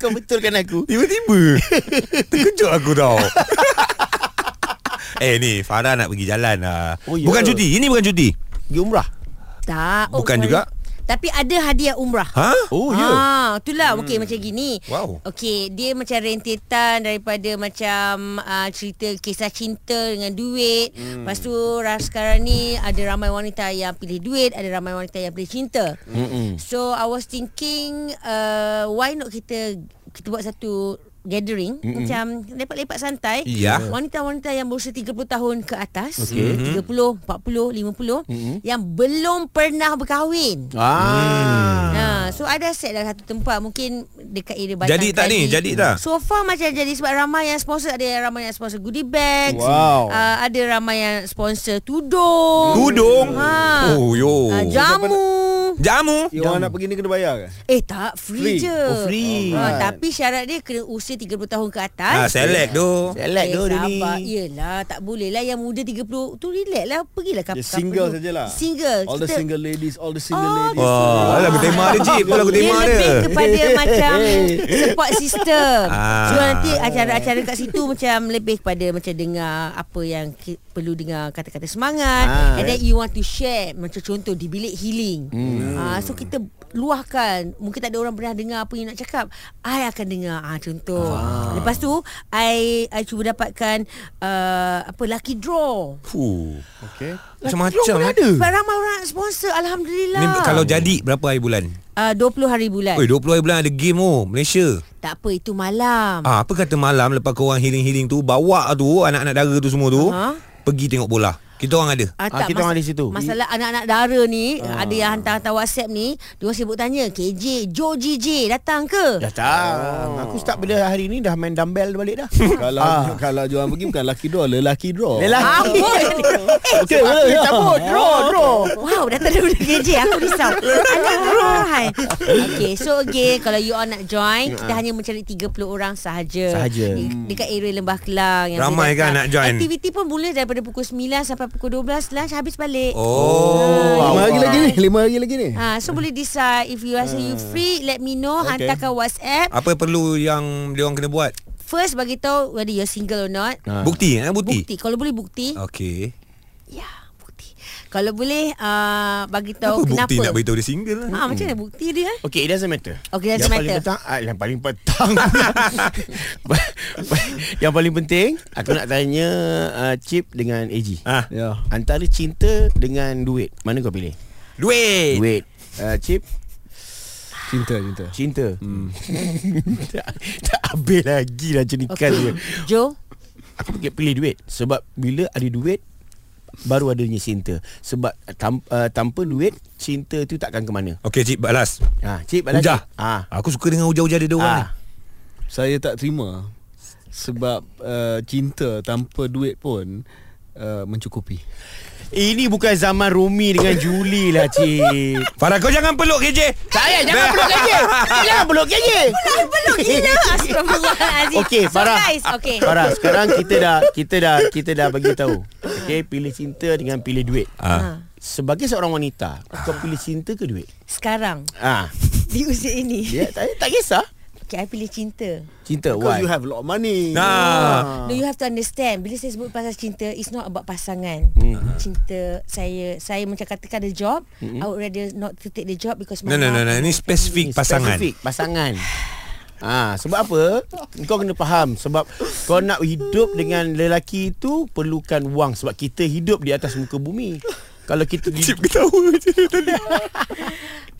Kau 0.00 0.10
betulkan 0.10 0.54
aku 0.54 0.86
Tiba-tiba 0.86 1.58
Terkejut 2.30 2.70
aku 2.70 2.90
tau 2.94 3.18
Eh 5.24 5.36
ni 5.42 5.60
Farah 5.60 5.98
nak 5.98 6.08
pergi 6.08 6.24
jalan 6.28 6.56
lah. 6.62 6.96
Oh, 7.08 7.16
ya. 7.20 7.26
Bukan 7.28 7.42
cuti 7.44 7.76
Ini 7.76 7.86
bukan 7.90 8.04
cuti 8.04 8.28
Pergi 8.68 8.78
umrah 8.80 9.08
Tak 9.66 10.14
Bukan 10.14 10.38
oh, 10.38 10.42
juga. 10.42 10.60
Tapi 11.02 11.28
ada 11.28 11.56
hadiah 11.68 11.96
umrah 11.98 12.30
Ha? 12.32 12.72
Oh 12.72 12.94
ya 12.94 13.10
Ah, 13.12 13.60
itulah 13.60 13.92
hmm. 13.92 14.00
okey 14.06 14.16
macam 14.16 14.38
gini. 14.38 14.80
Wow. 14.88 15.20
Okey, 15.28 15.68
dia 15.74 15.92
macam 15.92 16.16
rentetan 16.22 17.04
daripada 17.04 17.50
macam 17.60 18.38
uh, 18.40 18.68
cerita 18.72 19.12
kisah 19.20 19.52
cinta 19.52 20.14
dengan 20.14 20.32
duit. 20.32 20.94
Hmm. 20.96 21.26
Lepas 21.26 21.42
tu 21.42 21.52
ras 21.82 22.08
sekarang 22.08 22.46
ni 22.46 22.78
ada 22.80 22.96
ramai 23.04 23.28
wanita 23.28 23.68
yang 23.74 23.92
pilih 23.98 24.24
duit, 24.24 24.56
ada 24.56 24.64
ramai 24.72 24.96
wanita 24.96 25.20
yang 25.20 25.34
pilih 25.36 25.50
cinta. 25.50 26.00
Mm-mm. 26.08 26.56
So 26.56 26.96
I 26.96 27.04
was 27.04 27.28
thinking 27.28 28.14
uh, 28.24 28.88
why 28.88 29.12
not 29.12 29.28
kita 29.34 29.84
kita 30.16 30.26
buat 30.32 30.48
satu 30.48 30.96
gathering 31.22 31.78
mm-hmm. 31.78 31.96
macam 32.02 32.24
lepak-lepak 32.48 32.98
santai 32.98 33.46
Ya. 33.46 33.78
wanita-wanita 33.78 34.50
yang 34.50 34.66
berusia 34.66 34.90
30 34.90 35.12
tahun 35.24 35.56
ke 35.62 35.74
atas 35.74 36.18
Okey. 36.26 36.78
30 36.78 36.82
40 36.82 37.22
50 37.22 38.26
mm-hmm. 38.26 38.56
yang 38.62 38.80
belum 38.82 39.46
pernah 39.48 39.94
berkahwin 39.94 40.70
Ah. 40.74 41.92
Ha, 41.92 42.04
so 42.30 42.42
ada 42.42 42.70
set 42.72 42.92
dah 42.92 43.04
satu 43.04 43.22
tempat 43.22 43.58
mungkin 43.58 44.02
dekat 44.18 44.56
area 44.56 44.74
Batang 44.74 44.90
Jadi 44.96 45.08
tak 45.12 45.26
ni? 45.28 45.40
Jadi 45.46 45.70
tak? 45.74 45.94
So 45.98 46.18
far 46.18 46.42
macam 46.42 46.66
jadi 46.66 46.90
sebab 46.90 47.12
ramai 47.12 47.50
yang 47.50 47.60
sponsor 47.60 47.92
ada 47.92 48.02
yang 48.02 48.22
ramai 48.24 48.46
yang 48.46 48.54
sponsor 48.54 48.78
goodie 48.78 49.06
bags. 49.06 49.60
Wow. 49.60 50.08
Uh, 50.08 50.36
ada 50.40 50.60
ramai 50.68 50.96
yang 50.98 51.16
sponsor 51.24 51.78
tudung. 51.78 52.74
Tudung? 52.74 53.36
Ha. 53.36 53.94
Oh, 53.94 54.16
yo. 54.16 54.50
Uh, 54.50 54.64
jamu. 54.66 55.06
Jamu 55.76 56.28
orang 56.44 56.60
nak 56.60 56.70
pergi 56.70 56.84
ni 56.84 56.94
kena 56.94 57.08
bayar 57.08 57.34
ke? 57.38 57.48
Eh 57.66 57.80
tak 57.80 58.20
free, 58.20 58.56
Free. 58.56 58.60
je. 58.60 58.76
Oh, 58.88 59.08
free. 59.08 59.52
Ha, 59.52 59.80
tapi 59.80 60.12
syarat 60.12 60.44
dia 60.44 60.60
kena 60.60 60.84
usia 60.84 61.11
30 61.14 61.36
tahun 61.46 61.68
ke 61.68 61.78
Ah, 61.78 61.88
atas. 61.88 62.28
select 62.30 62.70
tu 62.72 62.90
Select 63.12 63.44
eh, 63.44 63.52
tu 63.52 63.62
dia 63.64 63.78
ni. 63.82 63.98
Yelah 64.24 64.78
tak 64.82 65.00
boleh 65.00 65.28
lah 65.28 65.42
yang 65.42 65.56
muda 65.56 65.80
30 65.80 66.04
tu 66.34 66.46
relax 66.48 66.84
lah 66.84 67.00
pergilah 67.04 67.42
kap, 67.42 67.54
Dia 67.54 67.64
single 67.64 68.08
sajalah. 68.10 68.46
Single. 68.48 69.00
All 69.04 69.16
the 69.16 69.28
single 69.28 69.58
ladies, 69.58 69.94
all 69.96 70.10
the 70.10 70.20
single 70.20 70.42
Oh, 70.42 70.56
ladies. 70.66 70.78
Wah, 70.78 71.40
lagu 71.40 71.58
tema 71.58 71.84
dia 71.92 72.14
lagu 72.22 72.50
tema 72.50 72.76
dia 72.78 72.86
dia 72.86 72.86
lebih 72.86 73.12
kepada 73.26 73.60
macam 73.80 74.16
support 74.62 75.10
system. 75.14 75.78
Ah. 75.88 76.26
So 76.26 76.34
nanti 76.36 76.70
acara-acara 76.74 77.40
kat 77.42 77.56
situ 77.56 77.80
macam 77.82 78.18
lebih 78.28 78.56
kepada 78.58 78.86
macam 78.90 79.12
dengar 79.12 79.56
apa 79.72 80.00
yang 80.02 80.26
ki- 80.32 80.60
perlu 80.68 80.92
dengar 80.92 81.30
kata-kata 81.30 81.64
semangat 81.64 82.24
Ah. 82.24 82.56
and 82.56 82.64
then 82.64 82.78
you 82.78 82.94
want 82.94 83.10
to 83.10 83.20
share 83.20 83.74
macam 83.74 84.00
contoh 84.00 84.32
di 84.32 84.46
bilik 84.46 84.72
healing. 84.72 85.28
Hmm. 85.28 85.74
Ah 85.74 85.98
so 85.98 86.12
kita 86.12 86.40
luahkan 86.72 87.54
mungkin 87.56 87.78
tak 87.78 87.88
ada 87.88 87.98
orang 87.98 88.12
pernah 88.12 88.32
dengar 88.32 88.58
apa 88.60 88.74
yang 88.74 88.88
nak 88.88 88.98
cakap 88.98 89.28
I 89.60 89.86
akan 89.86 90.06
dengar 90.06 90.38
ah 90.38 90.56
contoh 90.56 91.08
ah. 91.08 91.52
lepas 91.54 91.76
tu 91.76 91.92
I 92.28 92.84
I 92.88 93.02
cuba 93.02 93.28
dapatkan 93.28 93.84
uh, 94.18 94.78
apa 94.86 95.02
lucky 95.04 95.36
draw 95.36 96.00
Fuh. 96.02 96.58
Okay. 96.92 97.12
Macam-macam 97.38 97.82
ada. 98.06 98.28
sebab 98.32 98.50
ramai 98.50 98.74
orang 98.74 98.94
nak 98.96 99.04
sponsor 99.04 99.50
Alhamdulillah 99.50 100.20
Ni 100.20 100.40
kalau 100.42 100.62
jadi 100.62 100.94
berapa 101.02 101.24
hari 101.26 101.40
bulan? 101.40 101.64
uh, 101.94 102.12
20 102.14 102.22
hari 102.46 102.68
bulan 102.68 102.96
Oi, 102.96 103.06
20 103.06 103.20
hari 103.28 103.42
bulan 103.42 103.56
ada 103.60 103.70
game 103.70 103.98
oh 103.98 104.24
Malaysia. 104.24 104.80
tak 104.98 105.18
apa 105.18 105.28
itu 105.30 105.52
malam 105.52 106.22
Ah, 106.22 106.40
apa 106.40 106.52
kata 106.52 106.74
malam 106.74 107.12
lepas 107.12 107.32
kau 107.32 107.48
orang 107.48 107.60
healing-healing 107.60 108.06
tu 108.06 108.20
bawa 108.20 108.70
tu 108.72 109.02
anak-anak 109.02 109.34
dara 109.34 109.54
tu 109.56 109.68
semua 109.68 109.88
tu 109.88 110.08
Ha? 110.08 110.32
pergi 110.62 110.86
tengok 110.88 111.10
bola. 111.10 111.34
Kita 111.62 111.78
orang 111.78 111.94
ada. 111.94 112.06
Ah, 112.18 112.26
Ah, 112.26 112.42
kita 112.42 112.58
orang 112.60 112.74
di 112.74 112.82
situ. 112.82 113.06
Masalah 113.08 113.46
anak-anak 113.48 113.84
dara 113.86 114.20
ni 114.26 114.58
ah. 114.58 114.82
Ada 114.82 114.94
yang 114.94 115.10
hantar-hantar 115.14 115.52
WhatsApp 115.52 115.86
ni 115.86 116.18
Dia 116.36 116.44
orang 116.44 116.56
sibuk 116.56 116.74
tanya 116.74 117.06
KJ 117.06 117.70
Joe 117.70 117.94
GJ 117.94 118.50
datang 118.50 118.84
ke? 118.84 119.22
Datang. 119.22 120.18
Aku 120.20 120.36
start 120.36 120.58
pada 120.58 120.90
hari 120.90 121.06
ni 121.06 121.22
dah 121.22 121.32
main 121.32 121.54
dumbbell 121.54 121.94
balik 121.94 122.18
dah. 122.18 122.28
kalau 122.62 122.82
Ah. 122.82 123.14
kalau 123.22 123.46
jual 123.46 123.62
pergi 123.64 123.84
bukan 123.86 124.04
lucky 124.04 124.26
draw, 124.26 124.44
lelaki 124.44 124.90
draw. 124.90 125.16
Lelaki. 125.16 125.70
Amboi. 125.72 126.02
Okey, 126.82 126.98
okay, 126.98 127.38
cabut. 127.38 127.78
Draw, 127.80 128.14
draw. 128.28 128.54
Wow 128.74 129.04
datang 129.06 129.30
daripada 129.30 129.54
KJ 129.56 129.88
Aku 130.02 130.16
risau 130.18 130.50
Alahai 131.12 131.86
Okay 132.26 132.74
so 132.74 132.98
again 132.98 133.38
Kalau 133.38 133.56
you 133.56 133.72
all 133.72 133.84
nak 133.84 134.04
join 134.04 134.52
Kita 134.52 134.72
hanya 134.72 134.90
mencari 134.90 135.22
30 135.22 135.46
orang 135.62 135.94
sahaja 135.94 136.56
Sahaja. 136.56 136.86
Di, 136.92 137.06
Dekat 137.28 137.48
area 137.48 137.72
Lembah 137.72 137.98
Kelang 137.98 138.46
yang 138.48 138.60
Ramai 138.60 138.94
kan 138.94 139.12
nak 139.12 139.26
join? 139.28 139.54
Aktiviti 139.54 139.88
pun 139.90 140.06
mula 140.06 140.32
daripada 140.32 140.58
pukul 140.60 140.82
9 140.82 140.98
Sampai 141.22 141.46
pukul 141.52 141.68
12 141.78 141.84
Lunch 142.10 142.32
habis 142.32 142.54
balik 142.54 142.92
Oh. 142.92 144.00
Lima 144.02 144.20
hari 144.22 144.38
lagi 144.38 144.58
ni, 144.58 144.70
lima 144.80 144.98
hari 145.00 145.16
lagi 145.16 145.34
ni. 145.36 145.48
Ha, 145.52 145.78
so 145.78 145.92
boleh 145.92 146.10
decide 146.10 146.66
if 146.66 146.80
you 146.80 146.94
rasa 146.94 147.14
you 147.14 147.36
free 147.50 147.80
let 147.80 147.98
me 147.98 148.12
know 148.14 148.40
Okay. 148.42 148.64
hantarkan 148.64 148.90
WhatsApp 148.90 149.48
Apa 149.48 149.74
perlu 149.74 150.14
yang 150.14 150.42
dia 150.72 150.84
orang 150.84 150.96
kena 150.96 151.08
buat? 151.08 151.32
first 151.62 151.94
bagi 151.94 152.16
tahu 152.16 152.52
whether 152.52 152.68
you're 152.68 152.84
single 152.84 153.24
or 153.24 153.32
not. 153.32 153.56
Ah. 153.64 153.80
Bukti, 153.80 154.20
eh 154.20 154.28
bukti. 154.28 154.60
Bukti 154.60 154.76
kalau 154.76 155.00
boleh 155.00 155.08
bukti. 155.10 155.56
Okey. 155.56 156.12
Ya, 156.68 156.84
bukti. 156.84 157.01
Kalau 157.92 158.08
boleh 158.10 158.50
uh, 158.56 159.28
bagi 159.28 159.52
tahu 159.52 159.78
Apa 159.78 159.84
kenapa. 159.84 160.08
bukti 160.08 160.16
nak 160.18 160.32
beritahu 160.32 160.56
dia 160.56 160.64
single 160.64 160.96
lah? 160.96 161.08
Ha, 161.12 161.18
macam 161.28 161.44
mana 161.44 161.54
bukti 161.54 161.86
dia? 161.92 162.08
eh? 162.08 162.16
Okay, 162.24 162.40
it 162.40 162.48
doesn't 162.48 162.66
matter. 162.66 162.96
Okay, 163.12 163.28
yang 163.28 163.36
doesn't 163.36 163.52
Paling 163.52 163.68
matter. 163.68 163.84
petang, 163.84 164.00
ah, 164.02 164.18
yang 164.18 164.34
paling 164.34 164.58
petang. 164.58 165.10
yang 167.62 167.70
paling 167.70 167.92
penting, 167.94 168.28
aku 168.50 168.70
nak 168.72 168.86
tanya 168.86 169.26
uh, 169.70 169.94
Chip 169.98 170.26
dengan 170.30 170.66
AG. 170.66 170.88
Ah, 171.04 171.26
Ya. 171.28 171.58
Antara 171.68 172.02
cinta 172.06 172.66
dengan 172.72 173.22
duit, 173.22 173.52
mana 173.60 173.78
kau 173.78 173.92
pilih? 173.92 174.14
duit. 174.56 175.18
Duit. 175.20 175.42
Uh, 175.76 175.96
Chip, 175.98 176.22
Cinta, 177.48 177.76
cinta. 177.76 178.04
cinta. 178.10 178.46
Hmm. 178.56 178.88
tak, 179.92 180.06
tak 180.40 180.60
habis 180.66 181.02
lagi 181.02 181.48
lah 181.52 181.62
cenikan 181.62 182.08
Okay. 182.08 182.18
dia. 182.18 182.32
Joe, 182.64 182.96
Aku 183.60 183.76
pilih 183.76 184.16
duit 184.16 184.36
sebab 184.42 184.80
bila 184.96 185.28
ada 185.28 185.44
duit 185.44 185.84
baru 186.68 186.92
adanya 186.92 187.18
cinta. 187.18 187.58
Sebab 187.80 188.12
tam, 188.36 188.60
uh, 188.68 188.88
tanpa 188.92 189.24
duit 189.24 189.56
cinta 189.80 190.22
tu 190.28 190.36
takkan 190.36 190.62
ke 190.62 190.72
mana. 190.72 190.96
Okey, 191.02 191.24
cik 191.24 191.38
balas. 191.40 191.80
Ha, 192.04 192.22
Cip 192.28 192.44
balas. 192.44 192.60
Hujah. 192.60 192.84
Cip. 192.84 193.00
Ah. 193.00 193.24
Aku 193.32 193.48
suka 193.50 193.72
dengan 193.72 193.88
hujah-hujah 193.88 194.18
dia 194.20 194.36
orang 194.36 194.54
ni. 194.60 194.64
Ah. 194.64 194.70
Saya 195.48 195.76
tak 195.80 196.00
terima 196.00 196.48
sebab 197.12 197.60
uh, 197.84 198.18
cinta 198.24 198.80
tanpa 198.80 199.28
duit 199.28 199.60
pun 199.60 200.04
uh, 200.56 200.84
mencukupi. 200.88 201.40
Ini 202.12 202.44
bukan 202.46 202.76
zaman 202.76 203.08
Rumi 203.08 203.56
dengan 203.56 203.72
Julie 203.74 204.30
lah 204.30 204.44
Cip 204.46 205.24
Farah 205.34 205.56
kau 205.56 205.72
jangan 205.72 205.96
peluk 205.96 206.20
KJ. 206.20 206.52
Saya 206.68 207.00
jangan 207.02 207.32
peluk 207.32 207.48
KJ 207.48 207.70
Jangan 208.28 208.44
peluk 208.44 208.66
KJ 208.68 208.90
peluk 209.48 209.76
gila. 209.78 210.12
Astagfirullahalazim. 210.12 211.38
Okey 211.40 211.62
so, 211.62 211.72
Farah 211.72 211.96
guys, 211.98 212.24
okay. 212.30 212.56
Farah 212.60 212.86
sekarang 212.92 213.26
kita 213.32 213.54
dah 213.56 213.76
Kita 213.90 214.16
dah 214.18 214.36
Kita 214.46 214.70
dah 214.72 214.88
bagi 214.88 215.12
tahu 215.12 215.40
Okey 215.64 216.04
pilih 216.04 216.28
cinta 216.30 216.68
dengan 216.72 217.00
pilih 217.00 217.24
duit 217.24 217.48
Ah. 217.56 218.04
Sebagai 218.14 218.68
seorang 218.68 218.92
wanita 218.92 219.40
Kau 219.64 219.72
pilih 219.80 219.96
cinta 219.96 220.36
ke 220.36 220.44
duit 220.44 220.68
Sekarang 220.84 221.48
Ah, 221.56 221.88
di 222.28 222.44
usia 222.44 222.72
ini. 222.72 223.04
ya, 223.04 223.28
tak, 223.28 223.56
tak 223.56 223.68
kisah 223.68 224.04
Okay, 224.52 224.60
I 224.60 224.68
pilih 224.68 224.92
cinta. 224.92 225.40
Cinta 225.64 225.96
Because 225.96 226.04
why 226.04 226.20
you 226.20 226.28
have 226.28 226.44
a 226.44 226.48
lot 226.52 226.60
of 226.60 226.68
money. 226.68 227.16
Nah. 227.16 228.04
No, 228.04 228.12
you 228.12 228.28
have 228.28 228.36
to 228.36 228.44
understand. 228.44 229.00
Bila 229.00 229.16
saya 229.16 229.32
sebut 229.32 229.48
pasal 229.48 229.72
cinta, 229.72 230.04
it's 230.12 230.28
not 230.28 230.44
about 230.44 230.68
pasangan. 230.68 231.32
Hmm. 231.40 231.72
Cinta 231.80 232.44
saya, 232.44 233.00
saya 233.00 233.24
macam 233.24 233.48
katakan 233.48 233.80
the 233.80 233.96
job, 233.96 234.28
I 234.44 234.60
would 234.68 234.76
rather 234.76 235.08
not 235.16 235.40
to 235.40 235.48
take 235.48 235.64
the 235.64 235.72
job 235.80 235.96
because 235.96 236.20
No, 236.20 236.36
my 236.36 236.44
no, 236.44 236.52
no, 236.52 236.68
no. 236.68 236.72
Ini 236.84 236.92
spesifik 236.92 237.56
family. 237.56 237.60
pasangan. 237.64 237.96
Spesifik 237.96 238.14
pasangan 238.20 238.72
Ah, 239.62 239.94
sebab 239.94 240.26
apa? 240.26 240.42
Kau 241.06 241.22
kena 241.22 241.38
faham 241.38 241.78
sebab 241.78 242.02
kau 242.50 242.58
nak 242.58 242.82
hidup 242.82 243.30
dengan 243.38 243.78
lelaki 243.78 244.34
itu 244.34 244.66
perlukan 244.66 245.22
wang 245.30 245.54
sebab 245.54 245.78
kita 245.78 246.02
hidup 246.02 246.42
di 246.42 246.50
atas 246.50 246.74
muka 246.74 246.98
bumi. 246.98 247.38
Kalau 247.86 248.04
kita 248.06 248.30
Cip 248.42 248.62
ketawa 248.62 249.10
je 249.18 249.30
tadi. 249.50 249.74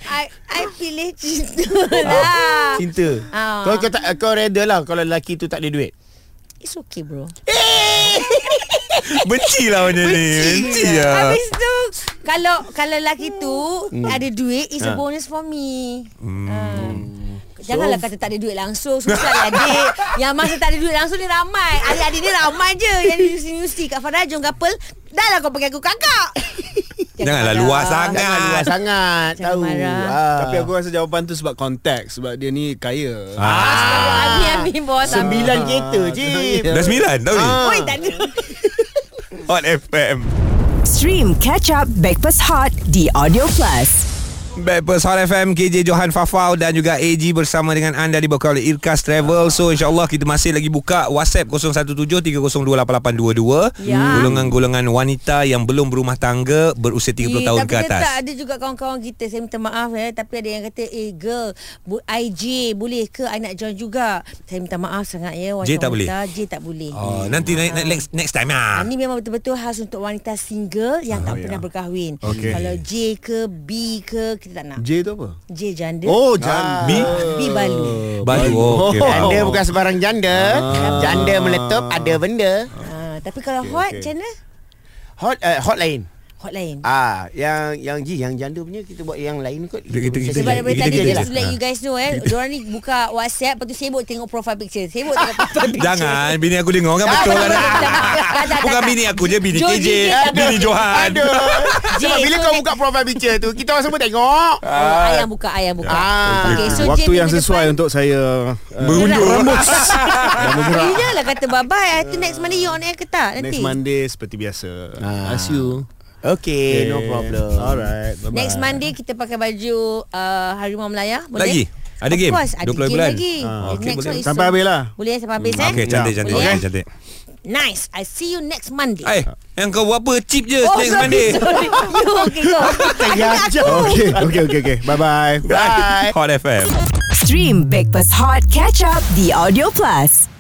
I, 0.03 0.27
I 0.51 0.63
pilih 0.75 1.15
cinta 1.15 1.63
lah. 2.03 2.75
cinta. 2.75 3.23
Ah. 3.31 3.63
Kau 3.63 3.79
kau 3.79 3.91
tak 3.91 4.03
kau 4.19 4.35
reda 4.35 4.67
lah 4.67 4.83
kalau 4.83 5.07
lelaki 5.07 5.39
tu 5.39 5.47
tak 5.47 5.63
ada 5.63 5.71
duit. 5.71 5.95
It's 6.59 6.75
okay 6.75 7.07
bro. 7.07 7.31
Benci 9.31 9.71
lah 9.71 9.87
macam 9.87 10.07
ni. 10.11 10.27
Benci 10.63 10.89
lah. 10.99 11.31
Habis 11.31 11.47
tu 11.55 11.75
kalau 12.23 12.57
kalau 12.75 12.97
lelaki 12.99 13.35
tu 13.39 13.59
ada 14.05 14.27
duit 14.31 14.71
it's 14.71 14.87
a 14.87 14.95
bonus 14.99 15.31
for 15.31 15.47
me. 15.47 16.03
Hmm. 16.19 17.31
Janganlah 17.63 17.99
kata 18.03 18.19
tak 18.19 18.35
ada 18.35 18.43
duit 18.43 18.59
langsung 18.59 18.99
Susah 18.99 19.23
lah 19.23 19.47
adik 19.47 19.87
Yang 20.19 20.35
masa 20.35 20.59
tak 20.59 20.75
ada 20.75 20.83
duit 20.83 20.91
langsung 20.91 21.15
ni 21.15 21.31
ramai 21.31 21.79
Adik-adik 21.95 22.19
ni 22.19 22.31
ramai 22.35 22.75
je 22.75 22.95
Yang 23.07 23.19
di 23.23 23.27
universiti 23.55 23.87
Kat 23.87 24.03
Farajung 24.03 24.43
couple 24.43 24.75
Dah 25.15 25.27
lah 25.31 25.39
kau 25.39 25.55
panggil 25.55 25.71
aku 25.71 25.79
kakak 25.79 26.35
Janganlah 27.23 27.55
marah. 27.55 27.65
luas 27.65 27.85
sangat. 27.85 28.17
Jangan 28.17 28.41
luas 28.45 28.65
sangat 28.65 29.33
Jangan 29.35 29.49
tahu. 29.49 29.61
marah. 29.63 30.03
Ah. 30.05 30.39
Tapi 30.41 30.55
aku 30.59 30.71
rasa 30.73 30.89
jawapan 30.89 31.23
tu 31.23 31.35
sebab 31.35 31.55
konteks 31.55 32.09
Sebab 32.15 32.33
dia 32.35 32.49
ni 32.49 32.75
kaya 32.75 33.33
Ah. 33.35 34.37
Amin-amin 34.37 34.83
bawah 34.83 35.05
sembilan 35.05 35.59
kereta 35.63 36.03
je. 36.11 36.31
Dah 36.63 36.83
sembilan 36.83 37.17
tau 37.21 37.35
ni. 37.35 37.43
Ah. 37.43 37.67
Oi 37.67 37.79
tak 37.83 37.97
ada 37.99 38.13
Hot 39.49 39.65
FM. 39.65 40.19
Stream 40.83 41.35
Catch 41.37 41.69
Up 41.69 41.89
Backpass 41.97 42.39
Hot 42.41 42.71
di 42.85 43.09
Audio 43.13 43.47
Plus. 43.51 44.12
Backpast 44.55 45.09
Hot 45.09 45.17
FM 45.17 45.57
KJ 45.57 45.83
Johan 45.83 46.11
Fafau 46.11 46.55
dan 46.55 46.71
juga 46.71 46.95
AG 46.95 47.19
bersama 47.33 47.73
dengan 47.73 47.91
anda 47.95 48.15
dibawa 48.15 48.53
oleh 48.53 48.61
Irkas 48.67 49.01
Travel. 49.01 49.49
So 49.49 49.69
insyaAllah 49.69 50.05
kita 50.05 50.23
masih 50.23 50.53
lagi 50.53 50.69
buka 50.69 51.09
WhatsApp 51.09 51.49
0173028822. 51.49 53.73
Ya. 53.81 53.97
Golongan-golongan 54.15 54.85
wanita 54.87 55.43
yang 55.43 55.65
belum 55.65 55.89
berumah 55.89 56.15
tangga 56.15 56.71
berusia 56.77 57.11
30 57.11 57.33
Eh, 57.33 57.43
tahun 57.43 57.59
tapi 57.59 57.67
ke 57.67 57.77
atas. 57.81 57.91
tetap 57.97 58.13
ada 58.15 58.31
juga 58.35 58.55
kawan-kawan 58.57 58.99
kita 59.01 59.25
Saya 59.25 59.41
minta 59.41 59.57
maaf 59.57 59.89
ya 59.91 60.09
Tapi 60.13 60.33
ada 60.37 60.49
yang 60.51 60.63
kata 60.65 60.83
Eh 60.85 61.11
girl 61.13 61.49
bu- 61.83 62.03
IJ 62.05 62.43
boleh 62.75 63.09
ke 63.09 63.25
I 63.25 63.41
nak 63.41 63.57
join 63.57 63.73
juga 63.73 64.21
Saya 64.45 64.59
minta 64.61 64.77
maaf 64.77 65.07
sangat 65.07 65.33
ya 65.33 65.57
J 65.59 65.71
tak 65.79 65.89
boleh? 65.89 66.07
J 66.29 66.37
tak 66.47 66.61
boleh 66.61 66.93
Oh, 66.93 67.25
nanti 67.25 67.57
naik 67.57 67.73
naik 67.73 67.87
next, 67.89 68.07
next 68.13 68.31
time 68.31 68.51
Ah, 68.51 68.79
lah. 68.79 68.85
ni 68.85 68.97
memang 68.97 69.17
betul-betul 69.17 69.57
khas 69.57 69.81
untuk 69.81 70.03
wanita 70.03 70.37
single 70.37 71.01
yang 71.01 71.23
tak 71.23 71.39
pernah 71.39 71.59
berkahwin. 71.59 72.19
Okey. 72.21 72.53
Kalau 72.53 72.75
J 72.79 72.93
ke 73.17 73.39
B 73.49 73.71
ke 74.05 74.37
kita 74.43 74.59
tak 74.59 74.65
nak. 74.67 74.79
J 74.83 75.07
tu 75.07 75.11
apa? 75.15 75.29
J 75.47 75.61
janda. 75.71 76.07
Oh 76.11 76.35
janda 76.35 76.83
B? 76.91 76.91
B 77.39 77.41
balu. 77.55 78.27
Baru. 78.27 78.51
Oh, 78.59 78.75
okay. 78.91 78.99
Janda 79.07 79.39
bukan 79.47 79.65
sebarang 79.67 79.97
janda. 80.03 80.39
Janda 80.99 81.35
meletup 81.39 81.87
ada 81.91 82.13
benda. 82.19 82.53
Ah, 82.91 83.17
tapi 83.23 83.39
kalau 83.39 83.63
hot 83.67 83.95
okey. 83.95 84.03
macam 84.03 84.13
mana? 84.19 84.31
Hot 85.23 85.37
uh, 85.43 85.59
hot 85.63 85.79
lain. 85.79 86.01
Hot 86.43 86.51
lain. 86.51 86.83
Ah, 86.83 87.31
yang 87.31 87.79
yang 87.79 87.99
Ji 88.03 88.19
yang 88.19 88.35
janda 88.35 88.59
punya 88.61 88.83
kita 88.83 89.01
buat 89.01 89.15
yang 89.15 89.39
lain 89.39 89.65
kot. 89.65 89.79
Kita- 89.79 89.95
kita- 90.03 90.21
kita- 90.21 90.35
Sebab 90.37 90.53
daripada 90.53 90.75
kita- 90.75 90.83
tadi 90.83 90.91
kita- 90.93 91.07
just 91.07 91.15
kita- 91.15 91.29
to 91.29 91.33
let 91.33 91.47
you 91.47 91.57
guys 91.57 91.79
know 91.79 91.95
eh. 91.95 92.11
Diorang 92.19 92.49
ni 92.49 92.59
buka 92.67 92.99
WhatsApp 93.11 93.55
Lepas 93.55 93.67
tu 93.69 93.77
sibuk 93.77 94.03
tengok 94.03 94.27
profile 94.27 94.59
picture. 94.59 94.87
Sibuk 94.87 95.15
tengok 95.15 95.37
profile 95.39 95.71
picture. 95.71 95.87
Jangan 95.87 96.35
Bini 96.37 96.57
aku 96.57 96.71
dengar 96.73 96.99
kan 96.99 97.07
betul 97.09 97.33
lah 97.33 97.47
dah. 97.49 97.63
Bukan 98.59 98.81
bini 98.83 99.03
aku 99.07 99.25
je 99.25 99.39
Bini 99.39 99.59
KJ 99.59 99.87
Bini? 100.35 100.57
Johan. 100.59 101.11
Sebab 102.03 102.19
bila 102.19 102.37
kau 102.41 102.53
buka 102.59 102.73
profile 102.75 103.07
picture 103.07 103.37
tu, 103.39 103.55
kita 103.55 103.69
orang 103.73 103.85
semua 103.85 104.01
tengok. 104.01 104.55
Oh, 104.59 105.07
ayam 105.07 105.29
buka 105.29 105.49
Ayam 105.49 105.75
buka. 105.79 105.95
Ah. 105.95 106.51
Okay 106.51 106.69
so 106.69 106.83
J 106.83 106.89
Waktu 106.91 107.11
yang 107.15 107.31
sesuai 107.31 107.65
untuk 107.71 107.87
saya 107.87 108.51
Berunjuk. 108.69 109.23
Rambut 109.23 109.59
Dia 110.93 111.09
lah 111.13 111.23
kata 111.23 111.45
bye 111.47 111.63
bye 111.63 112.03
Itu 112.03 112.19
next 112.19 112.39
Monday 112.39 112.59
you 112.59 112.69
on 112.69 112.83
air 112.83 112.93
ke 112.93 113.07
tak? 113.07 113.39
Nanti. 113.39 113.47
Next 113.49 113.63
Monday 113.63 114.01
seperti 114.05 114.35
biasa. 114.35 114.71
Ah. 114.99 115.33
As 115.33 115.47
you 115.47 115.87
Okay, 116.23 116.87
no 116.87 117.03
problem. 117.03 117.51
Alright 117.59 118.15
bye-bye. 118.17 118.31
Next 118.33 118.57
Monday 118.57 118.91
kita 118.91 119.13
pakai 119.13 119.35
baju 119.35 119.77
uh, 120.07 120.51
Harimau 120.55 120.87
Melaya 120.87 121.27
Boleh? 121.27 121.43
Lagi? 121.43 121.63
Ada 121.99 122.15
Of 122.15 122.19
game? 122.19 122.33
course 122.33 122.53
ada 122.55 122.67
20 122.67 122.75
game 122.75 122.87
bulan? 122.89 123.09
lagi 123.11 123.35
Ah, 123.41 123.51
Eh, 123.51 123.71
okay, 123.73 123.87
Next 123.89 123.99
boleh. 123.99 124.09
one 124.09 124.19
is 124.19 124.25
Sampai 124.25 124.45
habis 124.47 124.63
lah 124.63 124.81
Boleh 124.95 125.15
sampai 125.19 125.37
habis 125.37 125.55
eh 125.55 125.67
Okay 125.69 125.85
cantik 125.85 126.15
cantik 126.15 126.33
Boleh, 126.33 126.47
cantik, 126.49 126.59
eh? 126.59 126.63
cantik. 126.65 126.85
Nice 127.43 127.83
I 127.91 128.03
see 128.03 128.31
you 128.31 128.41
next 128.41 128.71
Monday 128.71 129.03
Eh 129.03 129.23
Yang 129.57 129.69
kau 129.73 129.83
buat 129.85 129.99
apa 129.99 130.13
Chip 130.23 130.47
je 130.47 130.63
Oh 130.63 130.79
Next 130.79 130.91
sorry 130.91 131.03
Monday 131.11 131.27
sorry 131.39 131.67
You 131.67 132.13
okay 132.23 132.43
go. 132.45 132.59
Okay 133.83 134.07
okay 134.15 134.41
okay, 134.47 134.59
okay. 134.63 134.77
Bye 134.83 134.95
bye 134.95 135.37
Bye. 135.43 136.11
Hot 136.11 136.31
FM 136.31 136.67
Stream 137.13 137.67
Backpass 137.67 138.15
Hot 138.15 138.47
Catch 138.47 138.83
Up 138.83 139.03
di 139.15 139.31
Audio 139.31 139.71
Plus. 139.71 140.32